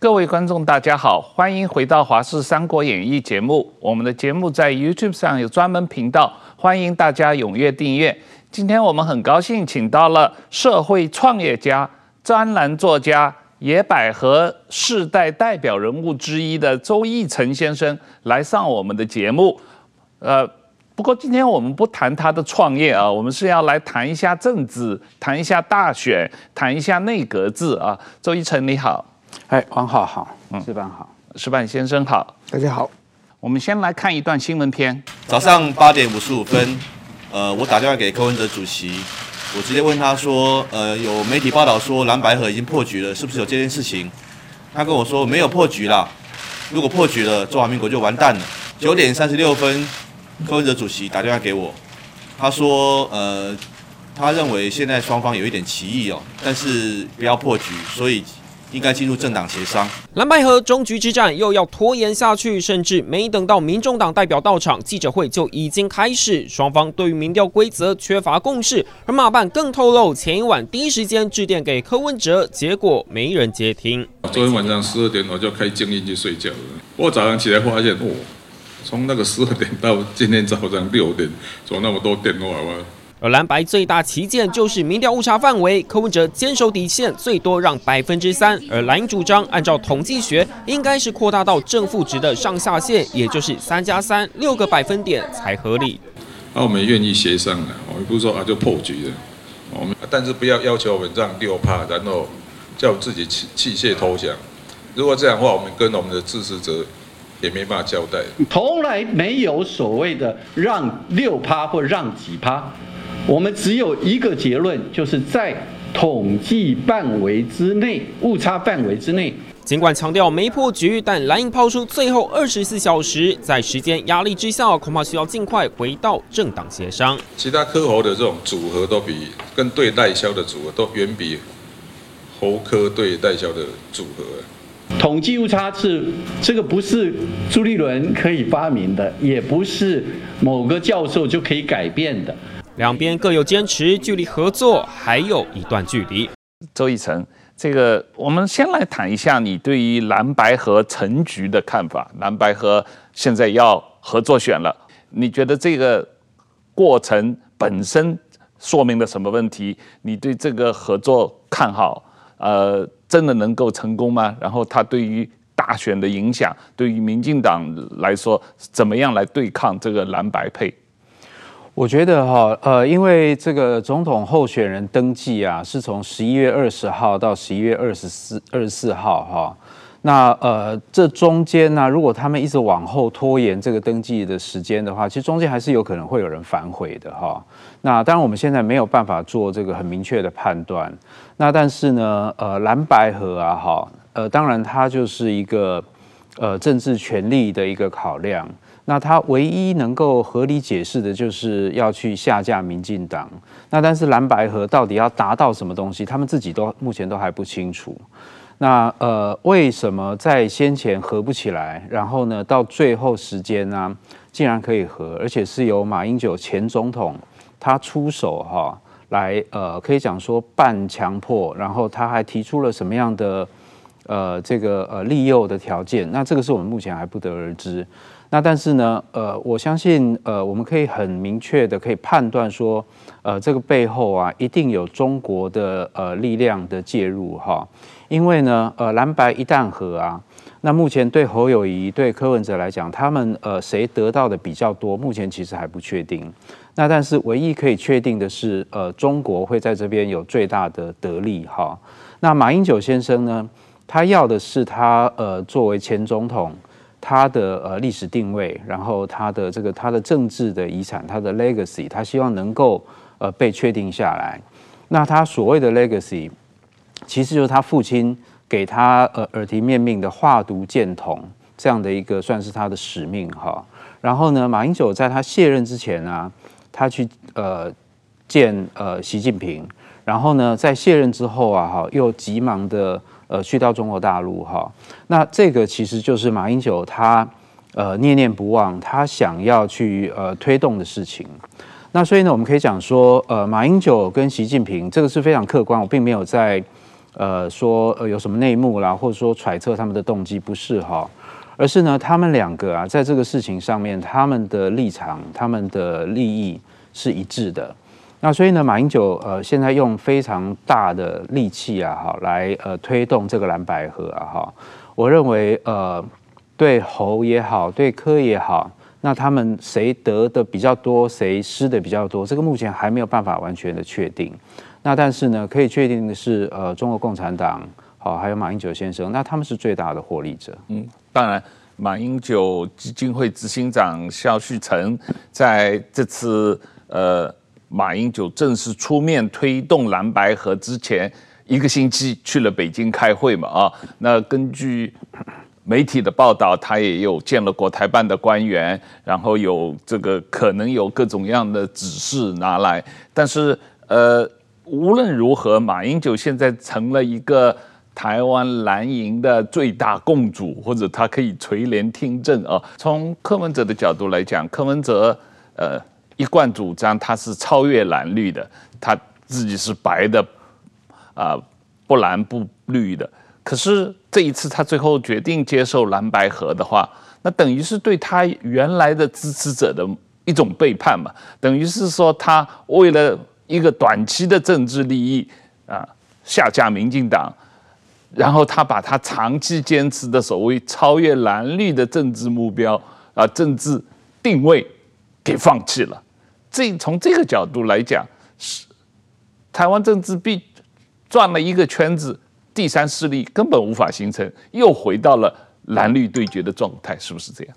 [0.00, 3.70] 各位观众，大家好，欢迎回到《华视三国演义》节目。
[3.78, 8.18] 我们的节目在 YouTube 上有专门频道，欢迎大家踊跃订阅。
[8.50, 11.90] 今天我们很高兴请到了社会创业家、
[12.24, 19.60] 专栏作家、野百合世代代表人物之一的周奕成先生来上我们的节目。
[20.20, 20.48] 呃，
[20.94, 27.98] 不过今天我们不谈他的创业啊，我们是要来谈一下政治，谈一下大选，谈一下内阁制啊。
[28.22, 29.04] 周奕成你好。
[29.48, 32.90] 哎，王浩好，嗯，石板好，石板先生好，大家好。
[33.40, 35.02] 我们先来看一段新闻片。
[35.26, 36.78] 早上八点五十五分，
[37.32, 39.00] 呃，我打电话给柯文哲主席，
[39.56, 44.10] 我直接问他说，呃，有媒体报道说蓝白河已经破局了，是不是有这件事情？
[44.74, 46.06] 他跟我说没有破局啦，
[46.70, 48.40] 如果破局了，中华民国就完蛋了。
[48.78, 49.88] 九点三十六分，
[50.46, 51.74] 柯文哲主席打电话给我，
[52.38, 53.56] 他说，呃，
[54.14, 58.22] 他认为现在双方有一点歧义哦，但是不要破局，所以。
[58.72, 59.88] 应该进入政党协商。
[60.14, 66.48] 蓝白河终局之战又要拖延下去，甚至没等到民众党代表到场，记者会就已经开始。
[66.48, 74.06] 双方对于民调规则缺乏共识，而马办更透露，前一晚第一时间致电给柯文哲，结果没人接听。
[74.32, 76.56] 昨天晚上十二点我就开静音去睡觉了，
[76.96, 78.10] 我早上起来发现，哦，
[78.84, 81.28] 从那个十二点到今天早上六点，
[81.64, 82.74] 怎么那么多电话哇？
[83.22, 96.00] 而蓝白最大旗舰就是民调误差范围，柯文哲坚守底线，最多让百分之三，而蓝营主张按照统计学，应该是扩大到正负值的上下限，也就是三加三六个百分点才合理。
[96.54, 99.12] 那我们愿意协商的，我们不是说啊就破局了，
[99.78, 102.26] 我们但是不要要求我们让六趴，然后
[102.78, 104.34] 叫自己弃弃械投降。
[104.94, 106.82] 如果这样的话，我们跟我们的支持者
[107.42, 108.18] 也没办法交代。
[108.48, 112.72] 从来没有所谓的让六趴或让几趴。
[113.26, 115.54] 我们只有一个结论，就是在
[115.92, 119.32] 统计范围之内，误差范围之内。
[119.64, 127.16] 尽管强调没破局，但蓝营抛出最后二十四小时，在时间压力之下，恐怕需要尽快回到政党协商。
[127.36, 131.38] 其他科侯的这种组合都比跟对代销的组合都远比
[132.40, 134.24] 侯科对代销的组合。
[134.98, 136.04] 统计误差是
[136.42, 137.14] 这个不是
[137.48, 140.04] 朱立伦可以发明的，也不是
[140.40, 142.34] 某个教授就可以改变的。
[142.80, 146.30] 两边各有坚持，距离合作还有一段距离。
[146.72, 147.22] 周奕成，
[147.54, 152.10] 这个我们先来谈一下你对于蓝白和成局的看法。
[152.20, 152.82] 蓝白和
[153.12, 154.74] 现在要合作选了，
[155.10, 156.08] 你觉得这个
[156.74, 158.18] 过程本身
[158.58, 159.76] 说明了什么问题？
[160.00, 162.02] 你对这个合作看好？
[162.38, 164.34] 呃，真的能够成功吗？
[164.40, 167.62] 然后它对于大选的影响，对于民进党
[167.98, 170.74] 来说，怎么样来对抗这个蓝白配？
[171.74, 179.56] 我觉得哈，呃，因为这个总统候选人登记啊，是从十一月二十号到十一月二十四二十四号哈。
[180.02, 187.42] 那呃，这中间呢，如果他们一直往后拖延这个登记的时间的话，其实中间还是有可能会有人反悔的哈。
[187.82, 190.92] 那当然我们现在没有办法做这个很明确的判断。
[191.36, 195.82] 那但是呢，呃，蓝白河啊，哈，呃，当然它就是一个
[196.38, 198.46] 呃政治权力的一个考量。
[198.90, 203.30] 那他唯一能够合理解释的，就是要去下架民进党。
[203.70, 207.96] 那但是蓝白合到底要达到什么东西，他们自己都目前都还不清楚。
[208.58, 213.96] 那呃，为什么在先前合不起来，然后呢，到最后时间呢、
[214.32, 217.14] 竟然可以合，而且是由马英九前总统
[217.60, 218.76] 他出手哈，
[219.10, 223.46] 来呃，可以讲说半强迫，然后他还提出了什么样的
[224.08, 226.10] 呃这个呃利诱的条件？
[226.10, 227.86] 那这个是我们目前还不得而知。
[228.32, 232.84] 那但是呢，呃，我相信，呃，我们可以很明确的可以判断说，
[233.22, 237.66] 呃，这个背后啊，一定有中国的呃力量的介入哈。
[238.06, 240.20] 因为呢，呃，蓝白一旦合啊，
[240.60, 246.32] 那目前对侯友宜、对柯文哲来讲，他们呃谁得到的比较多，目前其实还不确定。
[246.76, 251.76] 那但是唯一可以确定的是，呃，中国会在这边有最大的得利哈。
[252.20, 253.50] 那马英九先生呢，
[253.88, 256.54] 他要的是他呃作为前总统。
[257.00, 262.84] 他的呃历史定位，然后他的这个他的政治的遗产，他的 legacy，他希望能够
[263.18, 264.38] 呃被确定下来。
[264.88, 266.30] 那他所谓的 legacy，
[267.06, 268.16] 其实就是他父亲
[268.48, 271.22] 给他呃耳提面命的画图建统
[271.56, 273.64] 这样的一个算是他的使命哈。
[274.02, 276.30] 然后呢，马英九在他卸任之前啊，
[276.70, 277.72] 他去呃
[278.28, 279.66] 见呃习近平，
[280.04, 283.00] 然后呢在卸任之后啊哈，又急忙的。
[283.32, 284.68] 呃，去到中国大陆哈，
[285.06, 287.24] 那这个其实就是马英九他
[287.74, 291.24] 呃念念不忘，他想要去呃推动的事情。
[291.92, 296.60] 那所以呢，我们可以讲说，呃，马英九跟习近平这个是非常客观，我并没有在
[297.14, 301.08] 呃说呃有什么内幕啦，或者说揣测他们的动机，不是哈，
[301.56, 306.60] 而是呢他们两个啊在这个事情上面，他们的立场、他们的利益
[306.92, 307.72] 是一致的。
[308.22, 314.54] 那所以呢，马英九呃现在用非常大的力气啊，哈，来呃推动这个蓝百合啊，哈，
[314.94, 316.04] 我认为呃
[316.54, 318.70] 对侯也好，对柯也好，
[319.00, 324.30] 那他们谁得的比较多，谁失的比较多，这个目前还没有办法完全的确定。
[324.82, 327.66] 那但是呢，可以确定的是，呃，中国共产党
[327.96, 330.54] 好，还有马英九先生，那他们是最大的获利者。
[330.68, 331.42] 嗯，当然，
[331.76, 334.98] 马英九基金会执行长萧旭成
[335.32, 337.34] 在这次呃。
[337.72, 341.10] 马英九正式出面推动蓝白合之前
[341.46, 344.92] 一个星期去了北京开会嘛啊，那根据
[345.62, 352.84] 媒体的报道，他也有见了国台办的官员，然后有这个可能有各种样的指示拿来，
[353.14, 353.56] 但是
[353.86, 354.28] 呃
[354.64, 357.56] 无论如何，马英九现在成了一个
[357.94, 362.60] 台湾蓝营的最大共主，或者他可以垂帘听政啊。
[362.76, 365.16] 从柯文哲的角度来讲，柯文哲
[365.54, 365.80] 呃。
[366.20, 368.46] 一贯主张他是超越蓝绿的，
[368.78, 368.94] 他
[369.24, 370.22] 自己是白的，
[371.14, 371.34] 啊，
[371.86, 373.08] 不蓝不绿的。
[373.42, 376.86] 可是这一次他最后决定接受蓝白合的话，
[377.22, 379.82] 那等于是对他原来的支持者的
[380.26, 381.10] 一种背叛嘛？
[381.40, 385.26] 等于是说他为了一个短期的政治利益
[385.64, 385.88] 啊，
[386.22, 387.32] 下架民进党，
[388.14, 392.78] 然后他把他长期坚持的所谓超越蓝绿的政治目标
[393.14, 393.82] 啊，政治
[394.22, 394.66] 定位
[395.24, 396.02] 给放弃了。
[396.50, 398.04] 这从这个角度来讲，
[398.38, 398.66] 是
[399.52, 400.42] 台湾政治必
[401.08, 402.18] 转了一个圈子，
[402.52, 405.34] 第三势力根本无法形成，又回到了
[405.66, 407.54] 蓝绿对决的状态，是不是这样？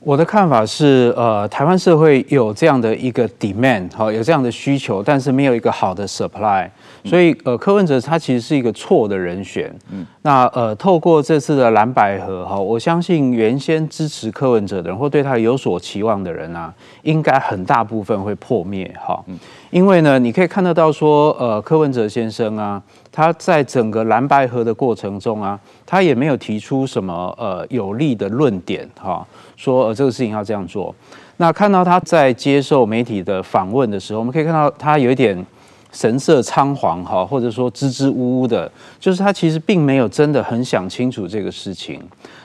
[0.00, 6.68] 我的看法是，呃，台湾社会有这样的一个 demand，哈，有这样的需求，但是没有一个好的 supply。
[7.04, 9.74] 所以，呃，柯文哲他其实是一个错的人选。
[9.90, 16.72] 嗯，那呃，透过这次的蓝白合哈，我相信原先支持柯文哲的人或对他有所期望的人啊，
[17.02, 19.20] 应该很大部分会破灭哈。
[19.26, 19.36] 嗯，
[19.70, 29.26] 因为呢，你可以看得到说，呃，柯文哲先生啊，他在整个蓝白合的过程中啊，他也没有提出什么呃有力的论点哈，
[29.56, 30.94] 说呃这个事情要这样做。
[31.38, 35.44] 那看到他在接受媒体的访问的时候，我们可以看到他有一点。
[35.92, 42.02] 神色仓皇哈，或者说支支吾吾的，就是他其实并没有真的很想清楚这个事情。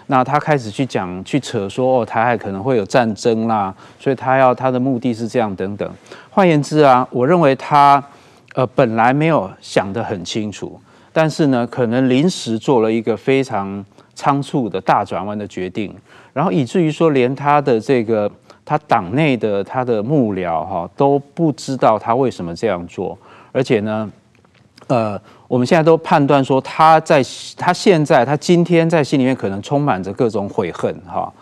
[0.08, 5.90] 那他开始去讲、去扯说哦，台海可能会有战争啦，所以他要他的目的是这样等等。
[6.30, 8.04] 换言之啊，我认为他
[8.54, 10.80] 呃本来没有想得很清楚，
[11.12, 13.84] 但是呢，可能临时做了一个非常
[14.14, 15.94] 仓促的大转弯的决定，
[16.34, 18.30] 然后以至于说连他的这个
[18.64, 23.18] 他党内的他的幕僚哈都不知道他为什么这样做。
[23.58, 24.08] 而且呢，
[24.86, 27.24] 呃，我们现在都判断说他在
[27.58, 31.34] 他现在他今天在心里面可能充满着各种悔恨哈。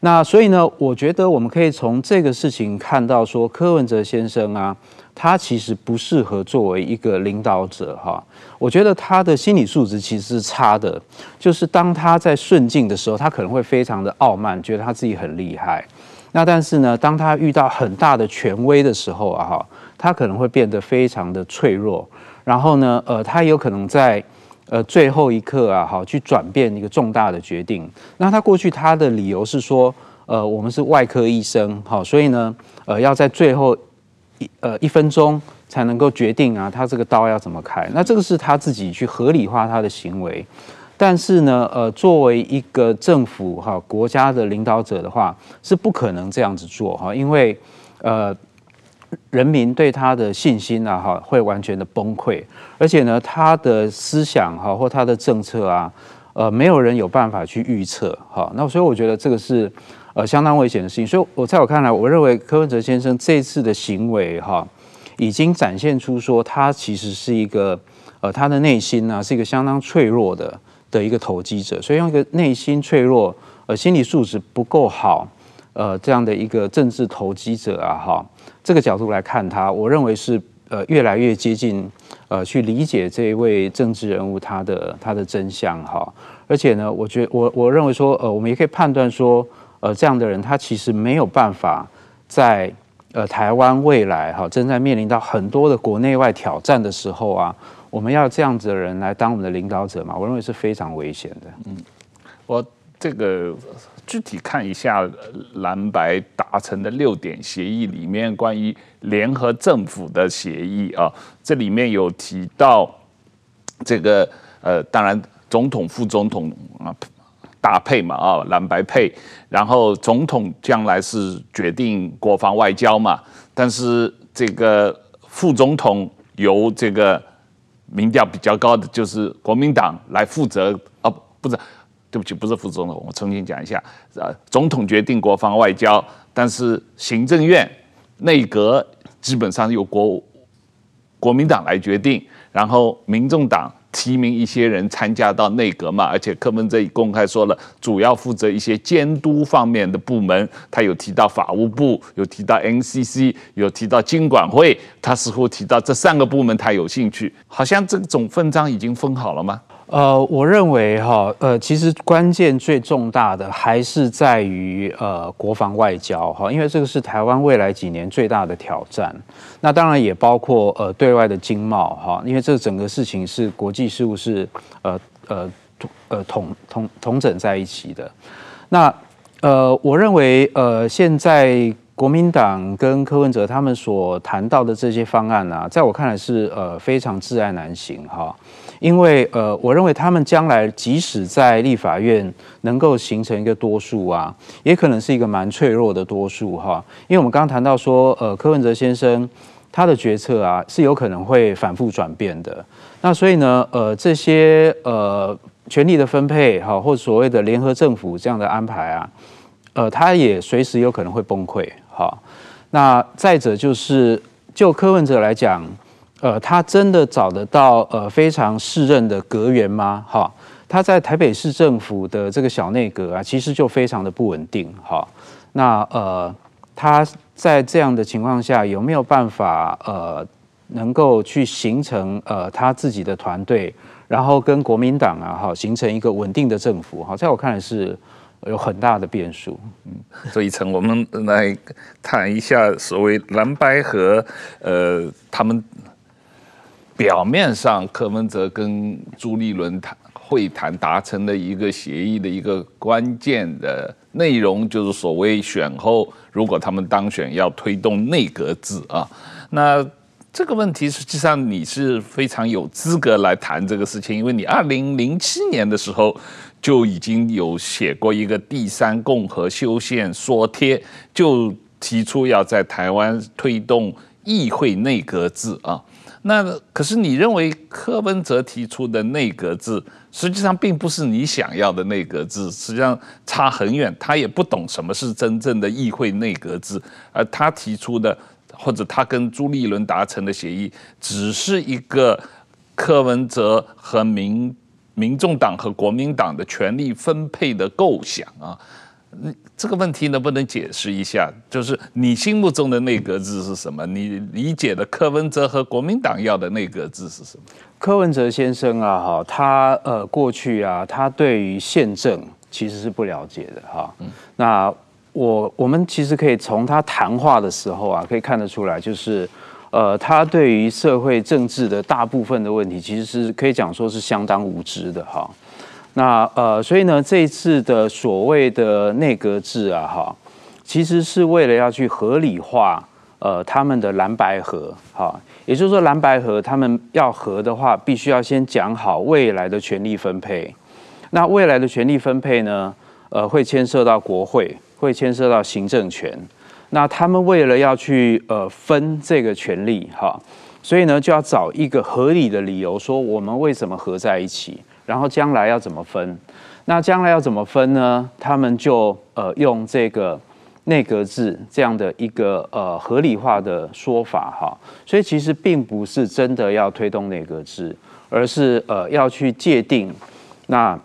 [0.00, 4.76] 那所以呢，我觉得我们可以从这个事情看到说，柯文哲先生啊，
[5.14, 8.20] 他其实不适合作为一个领导者哈。
[8.58, 11.00] 我觉得他的心理素质其实是差的，
[11.38, 15.86] 就是当他在顺境的时候，他可能会非常的傲慢，觉得他自己很厉害。
[16.32, 19.66] 那但是呢，当他遇到很大的权威的时候啊哈。
[20.02, 22.04] 他可能会变得非常的脆弱，
[22.42, 24.20] 然后呢，呃，他有可能在
[24.68, 27.88] 呃最后一刻啊，好去转变一个重大的决定。
[28.16, 29.94] 那他过去他的理由是说，
[30.26, 32.52] 呃，我们是外科医生，好，所以呢，
[32.84, 33.76] 呃，要在最后
[34.40, 37.88] 一呃一分钟才能够决定啊，他这个刀要怎么开。
[37.94, 40.44] 那这个是他自己去合理化他的行为，
[40.96, 47.56] 但是呢，呃，作为一个政府哈国家的领导者的话，是不可能这样子做哈，因为
[48.00, 48.36] 呃。
[49.30, 52.42] 人民对他的信心啊，哈，会完全的崩溃，
[52.78, 55.92] 而且呢，他的思想哈或他的政策啊，
[56.32, 59.70] 呃，没有人有办法去预测，哈，那所以我觉得这个是
[60.14, 61.06] 呃相当危险的事情。
[61.06, 64.66] 所以我在我看来，我认为柯文哲先生这次的行为哈，
[65.18, 67.78] 已经展现出说他其实是一个
[68.20, 70.58] 呃他的内心呢是一个相当脆弱的
[70.90, 73.34] 的一个投机者，所以用一个内心脆弱
[73.66, 75.28] 呃心理素质不够好
[75.74, 78.26] 呃这样的一个政治投机者啊，哈。
[78.64, 81.90] 这个角度来看他，我认为是呃越来越接近
[82.28, 86.12] 呃去理解这一位政治人物他的他的真相哈，
[86.46, 89.44] 而且呢，我觉我我认为说呃我们也可以判断说
[89.80, 91.84] 呃这样的人他其实没有办法
[92.28, 92.72] 在
[93.10, 97.52] 呃台湾未来哈正在面临到很多的国内外挑战的时候啊，
[97.90, 101.48] 我们要这样子的人来当我们的领导者嘛，我认为是非常危险的。
[101.66, 101.76] 嗯，
[102.46, 102.64] 我
[103.00, 103.52] 这个。
[104.06, 105.08] 具体看一下
[105.54, 112.92] 蓝白达成的六点协议里面关于联合政府的协议啊，这里面有提到
[113.84, 114.28] 这个
[114.60, 116.94] 呃，当然总统、副总统啊
[117.60, 119.12] 搭配嘛啊，蓝白配，
[119.48, 123.20] 然后总统将来是决定国防外交嘛，
[123.54, 127.22] 但是这个副总统由这个
[127.86, 131.56] 民调比较高的就是国民党来负责啊，不是，
[132.12, 133.82] 对不起，不是副总统，我重新讲一下，
[134.14, 136.04] 呃，总统决定国防外交，
[136.34, 137.68] 但是行政院
[138.18, 138.86] 内阁
[139.22, 140.22] 基本上由国
[141.18, 142.22] 国民党来决定。
[142.52, 150.46] 然后，民众党提名一些人参加到内阁嘛，而且柯文哲也公开说了，主要负责一些监督方面的部门。
[150.70, 154.78] 他有提到法务部，有提到 NCC，有提到经管会。
[155.00, 157.34] 他似乎提到这三个部门，他有兴趣。
[157.46, 159.58] 好像这种分章已经分好了吗？
[159.86, 169.14] 呃，我认为哈，呃，其实关键最重大的还是在于呃国防外交哈，因为这个是台湾未来几年最大的挑战。
[169.60, 174.48] 那当然也包括呃对外的经贸哈，因为这整个事情是国际事务是
[174.80, 174.98] 呃
[175.28, 175.50] 呃
[176.08, 178.10] 呃统统统整在一起的。
[178.70, 178.92] 那
[179.42, 188.34] 呃，我认为呃现在国民党跟柯文哲他们所谈到的这些方案啊，在我看来是呃非常自爱难行哈。
[188.82, 194.34] 因为呃，我认为他们将来即使在立法院能够形成一个多数啊，
[194.64, 196.84] 也可能是一个蛮脆弱的多数哈。
[197.06, 199.28] 因为我们刚刚谈到说，呃，柯文哲先生
[199.70, 202.64] 他的决策啊是有可能会反复转变的。
[203.02, 209.08] 那所以呢，呃，这些呃权力的分配哈，或所谓的联合政府这样的安排啊，
[209.74, 212.12] 呃，他也随时有可能会崩溃哈。
[212.70, 214.20] 那再者就是
[214.52, 215.64] 就柯文哲来讲。
[216.22, 220.06] 呃，他真的找得到呃非常适任的阁员吗？
[220.08, 220.32] 哈，
[220.68, 224.72] 他在台北市政府的这个小内阁啊，其实就非常的不稳定。
[224.84, 225.04] 哈，
[225.50, 226.32] 那呃，
[226.76, 230.24] 他在这样的情况下有没有办法呃
[230.68, 233.74] 能够去形成呃他自己的团队，
[234.06, 237.02] 然后跟国民党啊哈形成一个稳定的政府？
[237.02, 237.98] 哈，在我看来是
[238.46, 239.58] 有很大的变数。
[239.86, 239.92] 嗯，
[240.30, 241.56] 所以陈我们来
[242.00, 244.24] 谈一下所谓蓝白和，
[244.60, 245.60] 呃，他们。
[247.02, 259.04] 表面上，柯文哲跟朱立伦谈会谈达成的一个协议的一个关键的内容，就是所谓选后如果他们当选，要推动内阁制啊。
[259.50, 259.84] 那
[260.32, 266.16] 这个问题实际上你是非常有资格来谈这个事情，因为你二零零七年的时候
[266.60, 270.80] 就已经有写过一个第三共和修宪说帖，
[271.12, 273.92] 就提出要在台湾推动
[274.22, 275.82] 议会内阁制啊。
[276.24, 283.92] 那可是你认为柯文哲提出的内阁制，实际上并不是你想要的内阁制，实际上差很远。
[283.98, 286.80] 他也不懂什么是真正的议会内阁制，
[287.12, 288.16] 而他提出的
[288.52, 292.16] 或者他跟朱立伦达成的协议，只是一个
[292.76, 294.54] 柯文哲和民
[294.94, 298.56] 民众党和国民党的权力分配的构想啊。
[299.56, 301.30] 这个问题能不能解释一下？
[301.50, 303.86] 就是你心目中的内阁制是什么？
[303.86, 307.44] 你理解的柯文哲和国民党要的内阁制是什么？
[307.78, 313.94] 柯文哲先生啊，哈，他呃过去啊，他对于宪政其实是不了解的哈。
[313.98, 314.08] 嗯。
[314.36, 314.72] 那
[315.12, 319.28] 我我们其实可以从他谈话的时候啊，可以看得出来，就是
[319.70, 325.30] 呃，他对于社会政治的大部分的问题，其实是可以讲说是相当无知的哈。
[325.94, 330.16] 那呃，所以呢，这一次的所谓的内阁制啊，哈，
[330.64, 332.82] 其实是为了要去合理化
[333.18, 340.54] 呃他们的蓝白合，哈，也就是说蓝白合他们要合的话，必须要先讲好未来的权力分配。
[341.10, 342.74] 那未来的权力分配呢，
[343.10, 346.18] 呃，会牵涉到国会，会牵涉到行政权。
[346.70, 350.18] 那他们为了要去呃分这个权力，哈，
[350.62, 354.58] 所以呢，就要找一个合理的理由，说我们为什么合在一起。
[354.92, 356.18] 然后将来要怎么分？
[356.66, 358.10] 那将来要怎么分呢？
[358.20, 360.20] 他们就呃用这个
[360.64, 367.74] 内阁制这样的一个呃合理化的说法哈，所以其实并不是真的要推动内阁制，
[368.10, 369.90] 而是呃要去界定
[370.48, 370.78] 那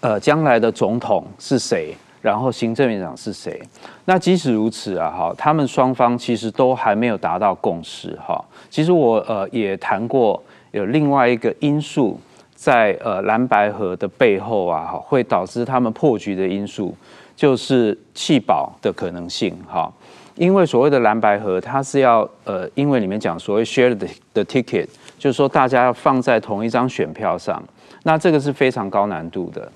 [0.00, 3.62] 呃将来的总统是谁，然后行政院长是谁。
[4.04, 8.44] 那即使如此啊哈，他们双方其实都还没有达到共识哈。
[8.68, 12.18] 其实我呃也谈过有另外一个因素。
[12.62, 16.94] 在呃蓝白合的背后啊，哈，会导致他们破局的因素
[17.34, 19.92] 就是弃保的可能性哈。
[20.36, 23.92] 因为所谓的蓝白合，它是要呃因为里面讲所谓 share
[24.32, 24.86] the ticket，
[25.18, 27.60] 就是说大家要放在同一张选票上，
[28.04, 29.68] 那这个是非常高难度的。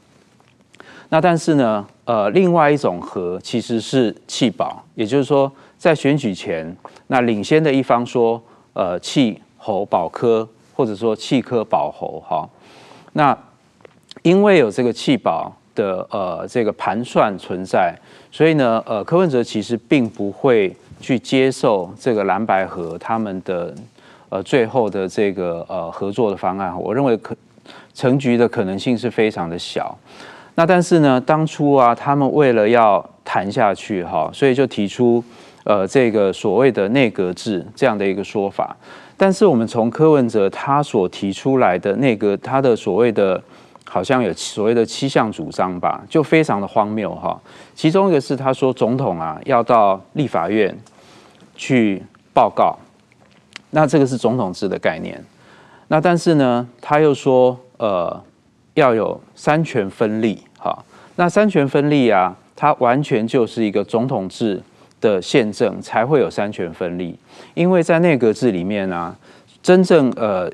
[1.09, 6.77] 那但是呢，呃，另外一种合其实是弃保，也就是说在选举前，
[7.09, 8.41] 那领先的一方说
[8.75, 10.49] 呃弃侯保科。
[10.77, 12.47] 或者说弃科保侯哈。
[13.17, 13.37] 那
[14.21, 17.97] 因为有这个弃保的呃这个盘算存在，
[18.31, 23.75] 所以呢呃柯文哲其实并不会去接受这个蓝白合他们的
[24.29, 26.79] 呃最后的这个呃合作的方案。
[26.79, 27.35] 我认为可
[27.95, 29.97] 成局的可能性是非常的小。
[30.55, 35.25] 那但是呢，当初啊，他们为了要谈下去哈，所以就提出
[35.65, 38.77] 呃这个所谓的内阁制这样的一个说法。
[39.17, 43.43] 但是我们从柯文哲他所提出来的那个，他的所谓的
[43.85, 47.41] 好像有所谓的七项主张吧，就非常的荒谬哈。
[47.75, 50.77] 其中一个是他说总统啊要到立法院
[51.55, 52.03] 去
[52.35, 52.77] 报告，
[53.71, 55.25] 那这个是总统制的概念。
[55.89, 58.23] 那但是呢，他又说呃。
[58.77, 64.63] 要有三权分立，哈，那三权分立啊，它完全就是一个总统制
[65.01, 67.17] 的宪政才会有三权分立，
[67.55, 69.15] 因为在内阁制里面呢、
[69.63, 70.51] 真正呃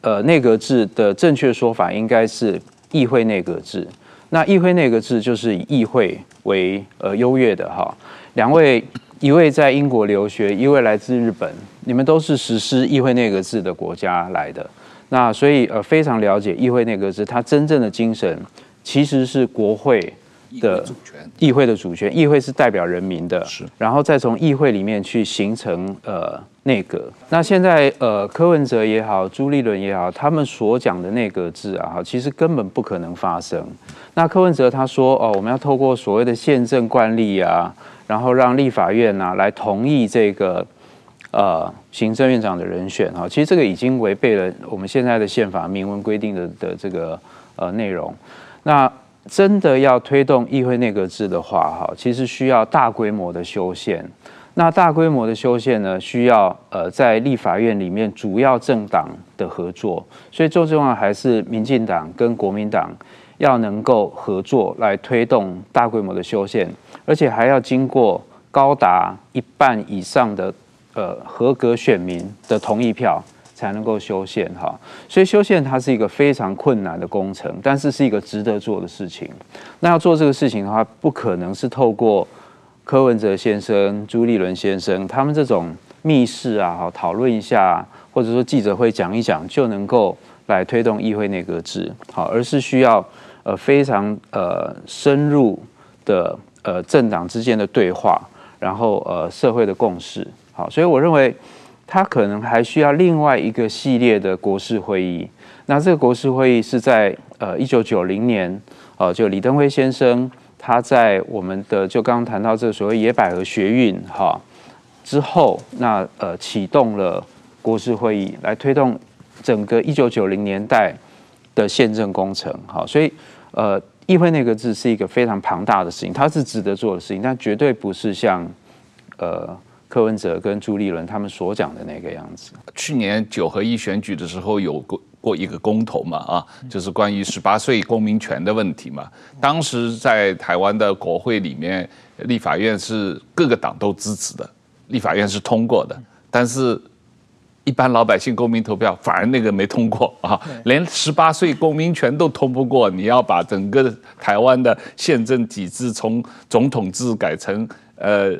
[0.00, 2.60] 呃内阁制的正确说法应该是
[2.92, 3.86] 议会内阁制，
[4.30, 7.96] 那议会内阁制就是以议会为呃优越的哈，
[8.34, 8.82] 两位
[9.18, 11.52] 一位在英国留学，一位来自日本，
[11.84, 14.68] 你们都是实施议会内阁制的国家来的。
[15.10, 18.40] 那所以呃非常了解议会内阁制，它真正的精神
[18.82, 20.00] 其实是国会
[20.60, 27.10] 的主权议会的主权，议会是代表人民的，是，然后再从议会里面去形成呃内阁。
[27.28, 33.64] 那现在呃柯文哲也好，朱立伦也好，他们所讲的内阁制啊，其实根本不可能发生。
[34.14, 37.72] 那柯文哲他说哦，我们要透过所谓的宪政惯例啊，
[38.06, 40.66] 然后让立法院啊来同意这个。
[41.32, 47.16] 呃，行政院长的人选哈，其实这个已经违背了我们现在的宪法明文规定的的这个
[47.54, 48.12] 呃内容。
[48.64, 48.92] 那
[49.28, 54.08] 真的要推动议会内阁制的话哈，其实需要大规模的修宪。
[54.54, 60.04] 那大规模的修宪呢，需要呃在立法院里面主要政党的合作。
[60.30, 62.90] 所以最重要还是民进党跟国民党
[63.38, 66.68] 要能够合作来推动大规模的修宪，
[67.04, 70.52] 而且还要经过高达一半以上的。
[70.92, 73.22] 呃，合格选民的同意票
[73.60, 74.74] 才能够修宪哈，
[75.06, 79.28] 所以修宪它是一个非常困难的工程，但是是一个值得做的事情。
[79.80, 82.26] 那要做这个事情的话，不可能是透过
[82.84, 93.04] 柯文哲先生、朱立伦先生他们这种密室啊，哈，讨论一下，或者说记者会讲一讲就能够来推动议会内阁制，好，而是需要
[93.42, 95.62] 呃非常呃深入
[96.06, 98.18] 的呃政党之间的对话，
[98.58, 100.26] 然后呃社会的共识。
[100.52, 101.34] 好，所以我认为
[101.92, 105.28] 他可能还需要另外一个系列的国事会议。
[105.66, 108.62] 那这个国事会议是在呃一九九零年，
[108.96, 114.40] 呃，就李登辉先生他在我们的就刚刚谈到这所谓野百合学运哈
[115.02, 117.20] 之后，那呃启动了
[117.60, 118.96] 国事会议来推动
[119.42, 120.94] 整个一九九零年代
[121.56, 122.56] 的宪政工程。
[122.68, 123.12] 好，所以
[123.50, 128.48] 呃议会那个字是一个非常庞大的事情，它是值得做的事情，但绝对不是像
[129.18, 129.58] 呃。
[129.90, 132.52] 柯文哲跟朱立伦他们所讲的那个样子。
[132.76, 139.10] 去年九合一选举的时候有过过一个公投嘛，啊，就是关于十八岁公民权的问题嘛。
[139.40, 141.86] 当时在台湾的国会里面，
[142.18, 144.48] 立法院是各个党都支持的，
[144.86, 146.00] 立法院是通过的。
[146.30, 146.80] 但是，
[147.64, 152.88] 一般老百姓公民投票反而那个没通过啊，连十八岁公民权都通不过。
[152.88, 158.30] 你要把整个台湾的宪政体制从总统制改成呃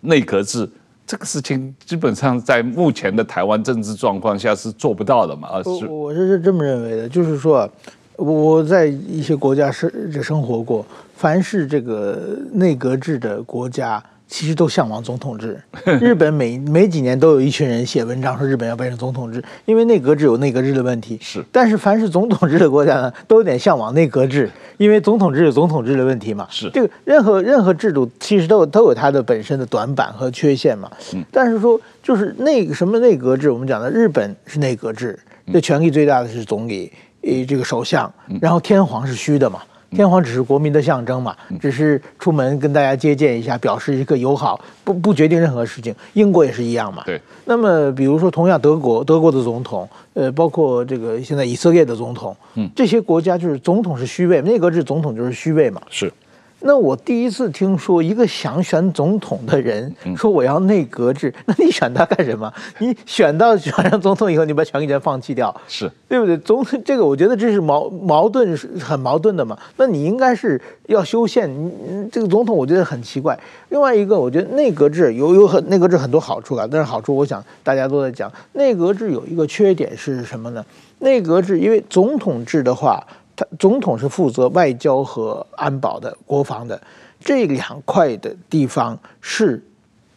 [0.00, 0.68] 内阁制。
[1.06, 5.48] 这个事情基本上在目前的台湾政治状况下是做不到的嘛？
[5.64, 7.70] 我我是这么认为的，就是说，
[8.16, 9.90] 我在一些国家生
[10.22, 14.02] 生活过，凡是这个内阁制的国家。
[14.28, 15.60] 其实都向往总统制。
[16.00, 21.18] 日本每每几年都有一群人写文章说日本要变成总统制，因为内阁制有内阁制的问题。
[21.20, 26.46] 是，但是凡是总统制的国家呢，都有点向往内阁制，因为总统制有总统制的问题嘛。
[26.50, 30.90] 是，这个任何任何制度其实都有都有它的本身的短板和缺陷嘛。
[31.14, 31.24] 嗯。
[31.30, 35.18] 但是说就是那个什么内阁制，我们讲的日本是内阁制，
[35.52, 39.60] 这权力最大的是总理，呃，这个首相，然后天皇是虚的嘛。
[39.90, 45.94] 天皇只是国民的象征嘛，只是出门跟大家接见一下，表示一个友好，不不决定任何事情。
[46.14, 47.02] 英国也是一样嘛。
[47.06, 47.20] 对。
[47.44, 55.80] 那么，比如说，同样德国，德国的总统，呃，包括这个现在以色列的总统，嗯，这些国家就是总统是虚位，内阁制总统就是虚位嘛。
[55.88, 56.12] 是。
[56.60, 62.52] 那我第一次听说一个想选总统的人说我要内阁制， 那你选他干什么？
[62.80, 66.36] 你选到选上总统以后，你把权力全放弃掉，是对不对？
[66.38, 69.56] 总这个我觉得这是矛矛盾，是很矛盾的嘛。
[69.76, 73.38] 那你应该是要修宪，你这个总统我觉得很奇怪。
[73.68, 80.64] 另外一个，我觉得内阁制有有很内阁制很多好处啊，但是好处我想大家都在讲，内阁制有一个缺点是什么呢？
[81.00, 83.06] 内阁制因为总统制的话。
[83.36, 86.80] 他总统是负责外交和安保的、国防的
[87.20, 89.62] 这两块的地方是